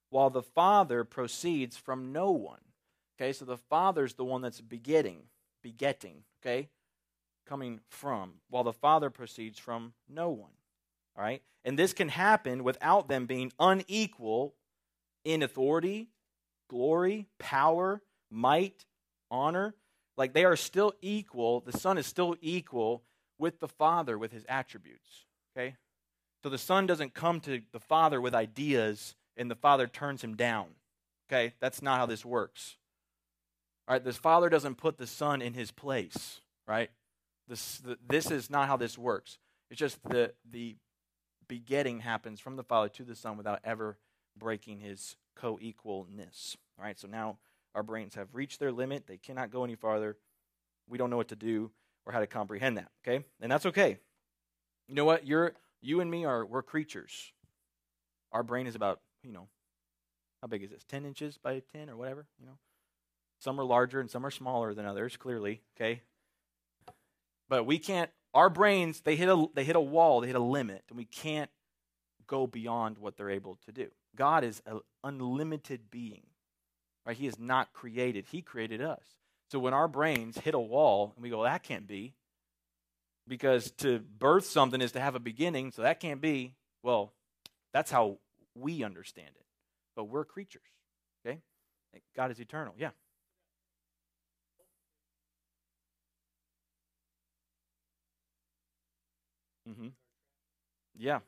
while 0.09 0.29
the 0.29 0.43
Father 0.43 1.03
proceeds 1.03 1.77
from 1.77 2.11
no 2.11 2.31
one. 2.31 2.59
Okay, 3.17 3.31
so 3.31 3.45
the 3.45 3.57
Father's 3.57 4.15
the 4.15 4.25
one 4.25 4.41
that's 4.41 4.59
begetting, 4.59 5.19
begetting, 5.63 6.23
okay, 6.41 6.67
coming 7.45 7.79
from, 7.87 8.33
while 8.49 8.63
the 8.63 8.73
Father 8.73 9.09
proceeds 9.09 9.59
from 9.59 9.93
no 10.09 10.29
one. 10.29 10.51
All 11.17 11.23
right? 11.23 11.41
And 11.63 11.79
this 11.79 11.93
can 11.93 12.09
happen 12.09 12.63
without 12.63 13.07
them 13.07 13.25
being 13.25 13.51
unequal 13.59 14.53
in 15.23 15.41
authority, 15.41 16.09
glory, 16.69 17.27
power, 17.39 18.01
might, 18.29 18.85
honor. 19.31 19.75
Like 20.17 20.33
they 20.33 20.45
are 20.45 20.55
still 20.55 20.93
equal. 21.01 21.61
The 21.61 21.77
Son 21.77 21.97
is 21.97 22.05
still 22.05 22.35
equal 22.41 23.03
with 23.37 23.59
the 23.59 23.67
Father 23.67 24.17
with 24.17 24.31
his 24.31 24.45
attributes. 24.47 25.25
Okay? 25.57 25.75
So 26.43 26.49
the 26.49 26.57
Son 26.57 26.85
doesn't 26.85 27.13
come 27.13 27.39
to 27.41 27.61
the 27.71 27.79
Father 27.79 28.21
with 28.21 28.35
ideas 28.35 29.15
and 29.35 29.49
the 29.49 29.55
Father 29.55 29.87
turns 29.87 30.23
him 30.23 30.35
down. 30.35 30.67
Okay? 31.27 31.53
That's 31.59 31.81
not 31.81 31.99
how 31.99 32.05
this 32.05 32.23
works. 32.23 32.77
All 33.87 33.93
right? 33.93 34.03
This 34.03 34.17
Father 34.17 34.49
doesn't 34.49 34.75
put 34.75 34.97
the 34.97 35.07
Son 35.07 35.41
in 35.41 35.53
his 35.53 35.71
place. 35.71 36.41
Right? 36.67 36.91
This, 37.47 37.81
this 38.07 38.31
is 38.31 38.49
not 38.49 38.67
how 38.67 38.77
this 38.77 38.97
works. 38.97 39.37
It's 39.69 39.79
just 39.79 40.01
the, 40.03 40.33
the 40.49 40.75
begetting 41.47 41.99
happens 41.99 42.39
from 42.39 42.55
the 42.55 42.63
Father 42.63 42.89
to 42.89 43.03
the 43.03 43.15
Son 43.15 43.37
without 43.37 43.59
ever 43.63 43.97
breaking 44.37 44.79
his 44.79 45.15
co 45.35 45.57
equalness. 45.57 46.55
All 46.77 46.85
right, 46.85 46.99
so 46.99 47.07
now 47.07 47.37
our 47.73 47.83
brains 47.83 48.15
have 48.15 48.29
reached 48.33 48.59
their 48.59 48.71
limit. 48.71 49.07
They 49.07 49.17
cannot 49.17 49.51
go 49.51 49.63
any 49.63 49.75
farther. 49.75 50.17
We 50.87 50.97
don't 50.97 51.09
know 51.09 51.17
what 51.17 51.29
to 51.29 51.35
do 51.35 51.71
or 52.05 52.13
how 52.13 52.19
to 52.19 52.27
comprehend 52.27 52.77
that, 52.77 52.89
okay? 53.05 53.25
And 53.41 53.51
that's 53.51 53.65
okay. 53.65 53.99
You 54.87 54.95
know 54.95 55.05
what? 55.05 55.25
You're 55.25 55.53
you 55.81 56.01
and 56.01 56.09
me 56.09 56.25
are 56.25 56.45
we're 56.45 56.63
creatures. 56.63 57.31
Our 58.31 58.43
brain 58.43 58.67
is 58.67 58.75
about, 58.75 59.01
you 59.23 59.31
know, 59.31 59.47
how 60.41 60.47
big 60.47 60.63
is 60.63 60.69
this? 60.69 60.83
10 60.83 61.05
inches 61.05 61.37
by 61.37 61.61
10 61.73 61.89
or 61.89 61.95
whatever, 61.95 62.27
you 62.39 62.45
know? 62.45 62.57
Some 63.39 63.59
are 63.59 63.63
larger 63.63 63.99
and 63.99 64.09
some 64.09 64.25
are 64.25 64.31
smaller 64.31 64.73
than 64.73 64.85
others, 64.85 65.17
clearly, 65.17 65.61
okay? 65.75 66.01
But 67.49 67.65
we 67.65 67.79
can't 67.79 68.09
our 68.33 68.49
brains 68.49 69.01
they 69.01 69.15
hit 69.15 69.29
a 69.29 69.45
they 69.53 69.63
hit 69.63 69.75
a 69.75 69.81
wall, 69.81 70.21
they 70.21 70.27
hit 70.27 70.35
a 70.35 70.39
limit, 70.39 70.83
and 70.89 70.97
we 70.97 71.05
can't 71.05 71.49
go 72.27 72.47
beyond 72.47 72.97
what 72.97 73.17
they're 73.17 73.29
able 73.29 73.57
to 73.65 73.71
do. 73.71 73.87
God 74.15 74.43
is 74.43 74.61
an 74.65 74.79
unlimited 75.03 75.91
being. 75.91 76.23
Right? 77.05 77.15
He 77.15 77.27
is 77.27 77.37
not 77.37 77.71
created. 77.71 78.25
He 78.31 78.41
created 78.41 78.81
us. 78.81 79.03
So 79.51 79.59
when 79.59 79.73
our 79.73 79.87
brains 79.87 80.39
hit 80.39 80.55
a 80.55 80.59
wall 80.59 81.13
and 81.15 81.23
we 81.23 81.29
go, 81.29 81.43
that 81.43 81.61
can't 81.61 81.87
be, 81.87 82.15
because 83.27 83.69
to 83.77 83.99
birth 83.99 84.45
something 84.45 84.81
is 84.81 84.91
to 84.93 84.99
have 84.99 85.13
a 85.13 85.19
beginning, 85.19 85.71
so 85.71 85.83
that 85.83 85.99
can't 85.99 86.19
be, 86.19 86.55
well, 86.81 87.13
that's 87.73 87.91
how 87.91 88.17
we 88.55 88.83
understand 88.83 89.29
it. 89.35 89.45
But 89.95 90.05
we're 90.05 90.25
creatures. 90.25 90.63
Okay? 91.25 91.41
God 92.15 92.31
is 92.31 92.39
eternal. 92.39 92.73
Yeah. 92.77 92.89
Mm-hmm. 99.68 99.88
Yeah. 100.97 101.20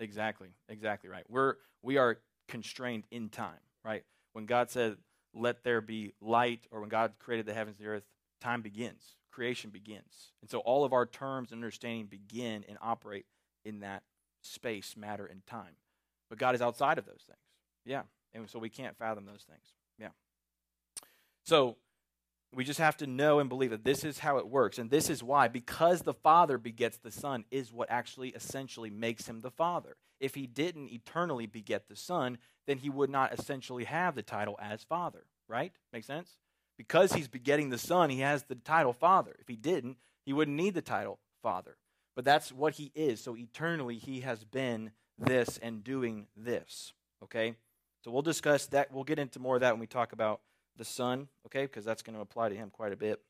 Exactly. 0.00 0.48
Exactly 0.68 1.08
right. 1.08 1.24
We're 1.28 1.56
we 1.82 1.96
are 1.96 2.18
constrained 2.48 3.04
in 3.10 3.28
time, 3.28 3.60
right? 3.84 4.04
When 4.32 4.46
God 4.46 4.70
said, 4.70 4.96
"Let 5.32 5.62
there 5.64 5.80
be 5.80 6.12
light," 6.20 6.66
or 6.70 6.80
when 6.80 6.88
God 6.88 7.12
created 7.18 7.46
the 7.46 7.54
heavens 7.54 7.78
and 7.78 7.86
the 7.86 7.90
earth, 7.90 8.04
time 8.40 8.62
begins. 8.62 9.16
Creation 9.30 9.70
begins. 9.70 10.32
And 10.42 10.50
so 10.50 10.58
all 10.58 10.84
of 10.84 10.92
our 10.92 11.06
terms 11.06 11.52
and 11.52 11.58
understanding 11.58 12.06
begin 12.06 12.64
and 12.68 12.76
operate 12.82 13.26
in 13.64 13.80
that 13.80 14.02
space, 14.42 14.96
matter, 14.96 15.24
and 15.24 15.46
time. 15.46 15.76
But 16.28 16.38
God 16.38 16.54
is 16.54 16.62
outside 16.62 16.98
of 16.98 17.06
those 17.06 17.22
things. 17.26 17.38
Yeah. 17.84 18.02
And 18.34 18.48
so 18.48 18.58
we 18.58 18.70
can't 18.70 18.96
fathom 18.96 19.26
those 19.26 19.44
things. 19.48 19.72
Yeah. 19.98 20.08
So 21.44 21.76
we 22.54 22.64
just 22.64 22.80
have 22.80 22.96
to 22.98 23.06
know 23.06 23.38
and 23.38 23.48
believe 23.48 23.70
that 23.70 23.84
this 23.84 24.04
is 24.04 24.18
how 24.18 24.38
it 24.38 24.46
works. 24.46 24.78
And 24.78 24.90
this 24.90 25.08
is 25.08 25.22
why, 25.22 25.48
because 25.48 26.02
the 26.02 26.12
Father 26.12 26.58
begets 26.58 26.98
the 26.98 27.10
Son, 27.10 27.44
is 27.50 27.72
what 27.72 27.90
actually 27.90 28.30
essentially 28.30 28.90
makes 28.90 29.26
him 29.26 29.40
the 29.40 29.50
Father. 29.50 29.96
If 30.20 30.34
he 30.34 30.46
didn't 30.46 30.92
eternally 30.92 31.46
beget 31.46 31.88
the 31.88 31.96
Son, 31.96 32.38
then 32.66 32.78
he 32.78 32.90
would 32.90 33.10
not 33.10 33.32
essentially 33.32 33.84
have 33.84 34.14
the 34.14 34.22
title 34.22 34.58
as 34.60 34.84
Father, 34.84 35.24
right? 35.48 35.72
Make 35.92 36.04
sense? 36.04 36.36
Because 36.78 37.12
he's 37.12 37.28
begetting 37.28 37.70
the 37.70 37.78
Son, 37.78 38.10
he 38.10 38.20
has 38.20 38.44
the 38.44 38.54
title 38.54 38.92
Father. 38.92 39.36
If 39.40 39.48
he 39.48 39.56
didn't, 39.56 39.96
he 40.24 40.32
wouldn't 40.32 40.56
need 40.56 40.74
the 40.74 40.82
title 40.82 41.18
Father. 41.42 41.76
but 42.14 42.24
that's 42.24 42.52
what 42.52 42.74
he 42.74 42.92
is. 42.94 43.20
So 43.22 43.36
eternally, 43.36 43.96
he 43.96 44.20
has 44.20 44.44
been 44.44 44.92
this 45.18 45.58
and 45.58 45.82
doing 45.82 46.26
this. 46.36 46.92
Okay? 47.22 47.54
So 48.04 48.10
we'll 48.10 48.22
discuss 48.22 48.66
that. 48.66 48.92
We'll 48.92 49.04
get 49.04 49.18
into 49.18 49.38
more 49.38 49.56
of 49.56 49.60
that 49.60 49.72
when 49.72 49.80
we 49.80 49.86
talk 49.86 50.12
about 50.12 50.40
the 50.76 50.84
Son, 50.84 51.28
okay? 51.46 51.62
Because 51.62 51.84
that's 51.84 52.02
going 52.02 52.16
to 52.16 52.22
apply 52.22 52.48
to 52.48 52.54
him 52.54 52.70
quite 52.70 52.92
a 52.92 52.96
bit. 52.96 53.20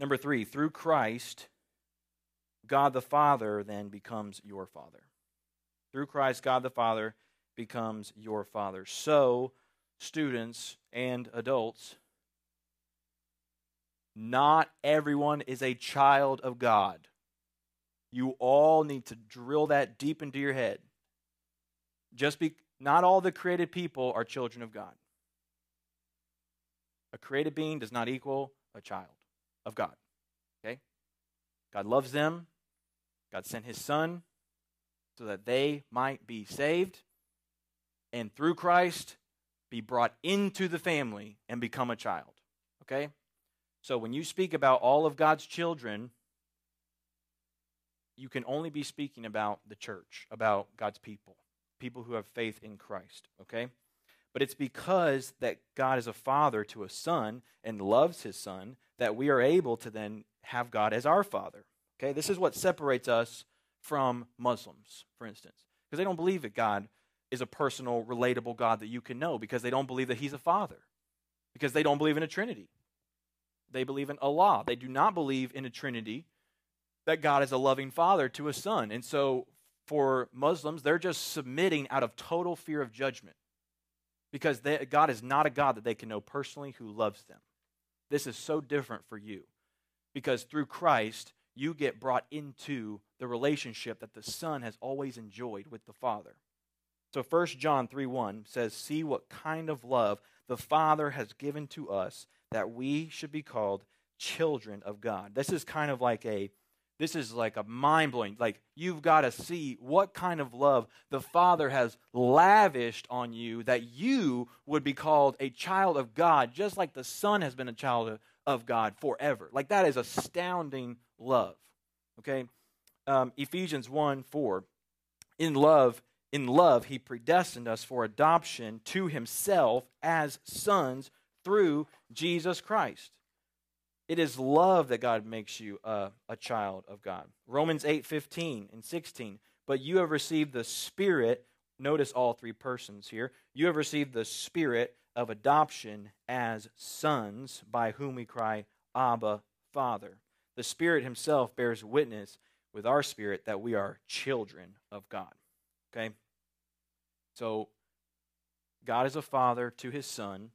Number 0.00 0.16
three, 0.16 0.44
through 0.44 0.70
Christ, 0.70 1.48
God 2.66 2.92
the 2.92 3.02
Father 3.02 3.62
then 3.62 3.88
becomes 3.88 4.40
your 4.44 4.66
Father. 4.66 5.04
Through 5.92 6.06
Christ, 6.06 6.42
God 6.42 6.62
the 6.62 6.70
Father 6.70 7.14
becomes 7.56 8.12
your 8.16 8.44
Father. 8.44 8.84
So, 8.84 9.52
students 9.98 10.76
and 10.92 11.30
adults, 11.32 11.96
not 14.14 14.70
everyone 14.82 15.42
is 15.42 15.62
a 15.62 15.74
child 15.74 16.40
of 16.40 16.58
God. 16.58 17.08
You 18.10 18.30
all 18.38 18.84
need 18.84 19.06
to 19.06 19.14
drill 19.14 19.68
that 19.68 19.98
deep 19.98 20.22
into 20.22 20.38
your 20.38 20.52
head. 20.52 20.78
Just 22.14 22.38
be 22.38 22.54
not 22.78 23.04
all 23.04 23.20
the 23.20 23.32
created 23.32 23.72
people 23.72 24.12
are 24.14 24.24
children 24.24 24.62
of 24.62 24.72
God. 24.72 24.92
A 27.12 27.18
created 27.18 27.54
being 27.54 27.78
does 27.78 27.92
not 27.92 28.08
equal 28.08 28.52
a 28.74 28.80
child 28.80 29.06
of 29.64 29.74
God. 29.74 29.94
Okay? 30.64 30.80
God 31.72 31.86
loves 31.86 32.12
them. 32.12 32.46
God 33.32 33.46
sent 33.46 33.64
his 33.64 33.80
son 33.80 34.22
so 35.18 35.24
that 35.24 35.46
they 35.46 35.84
might 35.90 36.26
be 36.26 36.44
saved 36.44 37.00
and 38.12 38.34
through 38.34 38.54
Christ 38.54 39.16
be 39.70 39.80
brought 39.80 40.14
into 40.22 40.68
the 40.68 40.78
family 40.78 41.38
and 41.48 41.60
become 41.60 41.90
a 41.90 41.96
child. 41.96 42.32
Okay? 42.82 43.08
So 43.82 43.98
when 43.98 44.12
you 44.12 44.24
speak 44.24 44.54
about 44.54 44.80
all 44.80 45.06
of 45.06 45.16
God's 45.16 45.44
children, 45.44 46.10
you 48.16 48.28
can 48.28 48.44
only 48.46 48.70
be 48.70 48.82
speaking 48.82 49.26
about 49.26 49.60
the 49.68 49.74
church, 49.74 50.26
about 50.30 50.68
God's 50.76 50.98
people, 50.98 51.36
people 51.78 52.04
who 52.04 52.14
have 52.14 52.26
faith 52.26 52.60
in 52.62 52.76
Christ, 52.76 53.28
okay? 53.40 53.68
But 54.32 54.42
it's 54.42 54.54
because 54.54 55.32
that 55.40 55.58
God 55.74 55.98
is 55.98 56.06
a 56.06 56.12
father 56.12 56.62
to 56.64 56.84
a 56.84 56.90
son 56.90 57.40
and 57.64 57.80
loves 57.80 58.22
his 58.22 58.36
son 58.36 58.76
that 58.98 59.16
we 59.16 59.30
are 59.30 59.40
able 59.40 59.78
to 59.78 59.88
then 59.88 60.24
have 60.42 60.70
God 60.70 60.92
as 60.92 61.06
our 61.06 61.24
father. 61.24 61.64
Okay? 61.98 62.12
This 62.12 62.28
is 62.28 62.38
what 62.38 62.54
separates 62.54 63.08
us 63.08 63.46
from 63.80 64.26
Muslims, 64.38 65.06
for 65.16 65.26
instance. 65.26 65.64
Because 65.88 65.98
they 65.98 66.04
don't 66.04 66.16
believe 66.16 66.42
that 66.42 66.54
God 66.54 66.88
is 67.30 67.40
a 67.40 67.46
personal, 67.46 68.04
relatable 68.04 68.56
God 68.56 68.80
that 68.80 68.88
you 68.88 69.00
can 69.00 69.18
know 69.18 69.38
because 69.38 69.62
they 69.62 69.70
don't 69.70 69.86
believe 69.86 70.08
that 70.08 70.18
he's 70.18 70.32
a 70.32 70.38
father. 70.38 70.80
Because 71.54 71.72
they 71.72 71.82
don't 71.82 71.98
believe 71.98 72.16
in 72.16 72.22
a 72.22 72.28
trinity. 72.28 72.68
They 73.70 73.84
believe 73.84 74.10
in 74.10 74.18
Allah. 74.20 74.64
They 74.66 74.76
do 74.76 74.88
not 74.88 75.14
believe 75.14 75.50
in 75.54 75.64
a 75.64 75.70
trinity 75.70 76.26
that 77.06 77.22
God 77.22 77.42
is 77.42 77.52
a 77.52 77.56
loving 77.56 77.90
father 77.90 78.28
to 78.30 78.48
a 78.48 78.52
son. 78.52 78.90
And 78.90 79.04
so 79.04 79.46
for 79.86 80.28
Muslims, 80.32 80.82
they're 80.82 80.98
just 80.98 81.32
submitting 81.32 81.88
out 81.90 82.02
of 82.02 82.16
total 82.16 82.56
fear 82.56 82.82
of 82.82 82.92
judgment 82.92 83.36
because 84.32 84.60
they, 84.60 84.86
God 84.86 85.10
is 85.10 85.22
not 85.22 85.46
a 85.46 85.50
God 85.50 85.76
that 85.76 85.84
they 85.84 85.94
can 85.94 86.08
know 86.08 86.20
personally 86.20 86.74
who 86.78 86.90
loves 86.90 87.24
them. 87.24 87.38
This 88.10 88.26
is 88.26 88.36
so 88.36 88.60
different 88.60 89.04
for 89.08 89.16
you 89.16 89.44
because 90.14 90.42
through 90.42 90.66
Christ, 90.66 91.32
you 91.54 91.74
get 91.74 92.00
brought 92.00 92.26
into 92.30 93.00
the 93.18 93.26
relationship 93.26 94.00
that 94.00 94.14
the 94.14 94.22
Son 94.22 94.62
has 94.62 94.76
always 94.80 95.16
enjoyed 95.16 95.66
with 95.68 95.86
the 95.86 95.92
Father. 95.92 96.36
So 97.14 97.22
1 97.22 97.46
John 97.46 97.88
3 97.88 98.06
1 98.06 98.44
says, 98.46 98.74
See 98.74 99.02
what 99.02 99.28
kind 99.28 99.70
of 99.70 99.84
love 99.84 100.20
the 100.48 100.56
Father 100.56 101.10
has 101.10 101.32
given 101.32 101.66
to 101.68 101.90
us 101.90 102.26
that 102.50 102.70
we 102.70 103.08
should 103.08 103.32
be 103.32 103.42
called 103.42 103.84
children 104.18 104.82
of 104.84 105.00
God. 105.00 105.34
This 105.34 105.50
is 105.50 105.64
kind 105.64 105.90
of 105.90 106.00
like 106.00 106.24
a 106.26 106.50
this 106.98 107.14
is 107.14 107.32
like 107.32 107.56
a 107.56 107.62
mind 107.64 108.12
blowing. 108.12 108.36
Like, 108.38 108.60
you've 108.74 109.02
got 109.02 109.22
to 109.22 109.30
see 109.30 109.76
what 109.80 110.14
kind 110.14 110.40
of 110.40 110.54
love 110.54 110.86
the 111.10 111.20
Father 111.20 111.68
has 111.68 111.96
lavished 112.12 113.06
on 113.10 113.32
you 113.32 113.62
that 113.64 113.82
you 113.82 114.48
would 114.64 114.82
be 114.82 114.94
called 114.94 115.36
a 115.38 115.50
child 115.50 115.96
of 115.96 116.14
God, 116.14 116.52
just 116.52 116.76
like 116.76 116.94
the 116.94 117.04
Son 117.04 117.42
has 117.42 117.54
been 117.54 117.68
a 117.68 117.72
child 117.72 118.18
of 118.46 118.66
God 118.66 118.94
forever. 118.98 119.50
Like, 119.52 119.68
that 119.68 119.86
is 119.86 119.96
astounding 119.96 120.96
love. 121.18 121.56
Okay? 122.20 122.44
Um, 123.06 123.32
Ephesians 123.36 123.88
1 123.90 124.22
4. 124.22 124.64
In 125.38 125.54
love, 125.54 126.02
in 126.32 126.46
love, 126.46 126.86
he 126.86 126.98
predestined 126.98 127.68
us 127.68 127.84
for 127.84 128.04
adoption 128.04 128.80
to 128.86 129.06
himself 129.06 129.84
as 130.02 130.38
sons 130.44 131.10
through 131.44 131.86
Jesus 132.12 132.60
Christ. 132.60 133.10
It 134.08 134.18
is 134.18 134.38
love 134.38 134.88
that 134.88 135.00
God 135.00 135.26
makes 135.26 135.58
you 135.58 135.80
a, 135.82 136.10
a 136.28 136.36
child 136.36 136.84
of 136.88 137.02
God. 137.02 137.26
Romans 137.46 137.84
8 137.84 138.06
15 138.06 138.68
and 138.72 138.84
16. 138.84 139.38
But 139.66 139.80
you 139.80 139.98
have 139.98 140.10
received 140.10 140.52
the 140.52 140.64
Spirit. 140.64 141.44
Notice 141.78 142.12
all 142.12 142.32
three 142.32 142.52
persons 142.52 143.08
here. 143.08 143.32
You 143.52 143.66
have 143.66 143.76
received 143.76 144.12
the 144.12 144.24
Spirit 144.24 144.94
of 145.16 145.28
adoption 145.28 146.10
as 146.28 146.68
sons, 146.76 147.64
by 147.70 147.92
whom 147.92 148.14
we 148.14 148.24
cry, 148.24 148.66
Abba, 148.94 149.42
Father. 149.72 150.18
The 150.56 150.62
Spirit 150.62 151.02
Himself 151.02 151.56
bears 151.56 151.82
witness 151.82 152.38
with 152.72 152.86
our 152.86 153.02
spirit 153.02 153.44
that 153.46 153.60
we 153.60 153.74
are 153.74 153.98
children 154.06 154.76
of 154.92 155.08
God. 155.08 155.34
Okay? 155.92 156.14
So, 157.34 157.68
God 158.84 159.06
is 159.06 159.16
a 159.16 159.22
father 159.22 159.70
to 159.78 159.90
His 159.90 160.06
Son 160.06 160.50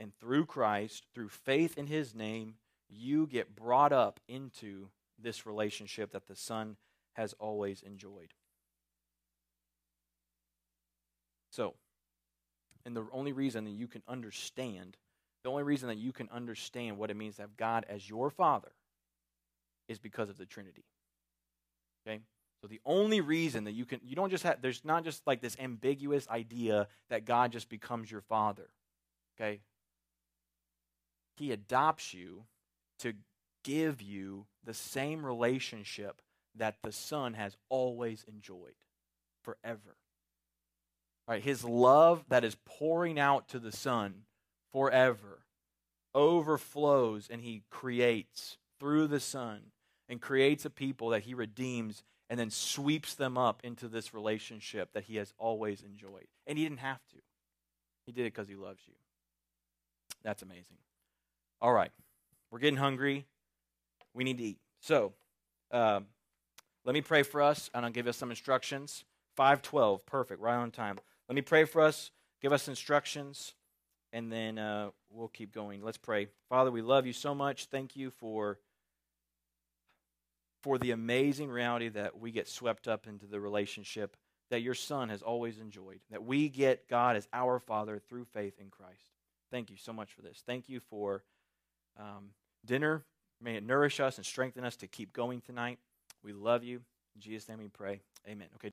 and 0.00 0.12
through 0.20 0.46
Christ, 0.46 1.06
through 1.14 1.28
faith 1.28 1.76
in 1.76 1.86
his 1.86 2.14
name, 2.14 2.54
you 2.88 3.26
get 3.26 3.54
brought 3.54 3.92
up 3.92 4.20
into 4.28 4.88
this 5.18 5.46
relationship 5.46 6.12
that 6.12 6.26
the 6.26 6.36
Son 6.36 6.76
has 7.14 7.34
always 7.38 7.82
enjoyed. 7.82 8.32
So, 11.50 11.74
and 12.86 12.96
the 12.96 13.06
only 13.12 13.32
reason 13.32 13.64
that 13.64 13.72
you 13.72 13.88
can 13.88 14.02
understand, 14.06 14.96
the 15.42 15.50
only 15.50 15.64
reason 15.64 15.88
that 15.88 15.98
you 15.98 16.12
can 16.12 16.28
understand 16.30 16.98
what 16.98 17.10
it 17.10 17.16
means 17.16 17.36
to 17.36 17.42
have 17.42 17.56
God 17.56 17.84
as 17.88 18.08
your 18.08 18.30
Father 18.30 18.70
is 19.88 19.98
because 19.98 20.28
of 20.28 20.38
the 20.38 20.46
Trinity. 20.46 20.84
Okay? 22.06 22.20
So 22.60 22.68
the 22.68 22.80
only 22.84 23.20
reason 23.20 23.64
that 23.64 23.72
you 23.72 23.84
can, 23.84 24.00
you 24.04 24.16
don't 24.16 24.30
just 24.30 24.44
have, 24.44 24.62
there's 24.62 24.84
not 24.84 25.04
just 25.04 25.26
like 25.26 25.40
this 25.40 25.56
ambiguous 25.58 26.28
idea 26.28 26.86
that 27.10 27.24
God 27.24 27.52
just 27.52 27.68
becomes 27.68 28.10
your 28.10 28.20
Father. 28.20 28.68
Okay? 29.36 29.60
He 31.38 31.52
adopts 31.52 32.12
you 32.12 32.44
to 33.00 33.14
give 33.64 34.02
you 34.02 34.46
the 34.64 34.74
same 34.74 35.24
relationship 35.24 36.20
that 36.56 36.76
the 36.82 36.92
Son 36.92 37.34
has 37.34 37.56
always 37.68 38.24
enjoyed 38.26 38.74
forever. 39.42 39.96
Right, 41.28 41.42
his 41.42 41.64
love 41.64 42.24
that 42.28 42.44
is 42.44 42.56
pouring 42.64 43.18
out 43.18 43.48
to 43.48 43.58
the 43.58 43.72
Son 43.72 44.22
forever 44.72 45.40
overflows 46.14 47.28
and 47.30 47.42
he 47.42 47.62
creates 47.70 48.56
through 48.80 49.06
the 49.06 49.20
Son 49.20 49.60
and 50.08 50.20
creates 50.20 50.64
a 50.64 50.70
people 50.70 51.10
that 51.10 51.24
he 51.24 51.34
redeems 51.34 52.02
and 52.30 52.40
then 52.40 52.50
sweeps 52.50 53.14
them 53.14 53.38
up 53.38 53.60
into 53.62 53.88
this 53.88 54.12
relationship 54.12 54.92
that 54.92 55.04
he 55.04 55.16
has 55.16 55.32
always 55.38 55.82
enjoyed. 55.82 56.26
And 56.46 56.58
he 56.58 56.64
didn't 56.64 56.80
have 56.80 57.06
to, 57.10 57.16
he 58.06 58.12
did 58.12 58.22
it 58.22 58.34
because 58.34 58.48
he 58.48 58.56
loves 58.56 58.80
you. 58.86 58.94
That's 60.22 60.42
amazing. 60.42 60.78
All 61.60 61.72
right, 61.72 61.90
we're 62.50 62.60
getting 62.60 62.78
hungry. 62.78 63.26
We 64.14 64.24
need 64.24 64.38
to 64.38 64.44
eat. 64.44 64.58
So, 64.80 65.12
uh, 65.72 66.00
let 66.84 66.94
me 66.94 67.00
pray 67.00 67.22
for 67.22 67.42
us, 67.42 67.68
and 67.74 67.84
I'll 67.84 67.90
give 67.90 68.06
us 68.06 68.16
some 68.16 68.30
instructions. 68.30 69.04
512, 69.36 70.06
perfect, 70.06 70.40
right 70.40 70.56
on 70.56 70.70
time. 70.70 70.98
Let 71.28 71.34
me 71.34 71.42
pray 71.42 71.64
for 71.64 71.82
us, 71.82 72.10
give 72.40 72.52
us 72.52 72.68
instructions, 72.68 73.54
and 74.12 74.32
then 74.32 74.58
uh, 74.58 74.90
we'll 75.10 75.28
keep 75.28 75.52
going. 75.52 75.82
Let's 75.82 75.98
pray. 75.98 76.28
Father, 76.48 76.70
we 76.70 76.80
love 76.80 77.06
you 77.06 77.12
so 77.12 77.34
much. 77.34 77.66
Thank 77.66 77.96
you 77.96 78.10
for 78.10 78.58
for 80.62 80.76
the 80.76 80.90
amazing 80.90 81.50
reality 81.50 81.88
that 81.88 82.18
we 82.18 82.32
get 82.32 82.48
swept 82.48 82.88
up 82.88 83.06
into 83.06 83.26
the 83.26 83.38
relationship 83.38 84.16
that 84.50 84.60
your 84.60 84.74
son 84.74 85.08
has 85.08 85.22
always 85.22 85.58
enjoyed. 85.58 86.00
That 86.10 86.24
we 86.24 86.48
get 86.48 86.88
God 86.88 87.16
as 87.16 87.28
our 87.32 87.60
Father 87.60 88.00
through 88.08 88.24
faith 88.24 88.58
in 88.60 88.70
Christ. 88.70 89.12
Thank 89.50 89.70
you 89.70 89.76
so 89.76 89.92
much 89.92 90.12
for 90.12 90.22
this. 90.22 90.42
Thank 90.44 90.68
you 90.68 90.80
for 90.80 91.22
um, 91.98 92.30
dinner. 92.64 93.04
May 93.40 93.56
it 93.56 93.64
nourish 93.64 94.00
us 94.00 94.16
and 94.16 94.26
strengthen 94.26 94.64
us 94.64 94.76
to 94.76 94.86
keep 94.86 95.12
going 95.12 95.40
tonight. 95.40 95.78
We 96.22 96.32
love 96.32 96.64
you. 96.64 96.80
In 97.14 97.20
Jesus' 97.20 97.48
name 97.48 97.58
we 97.58 97.68
pray. 97.68 98.00
Amen. 98.28 98.48
Okay. 98.56 98.66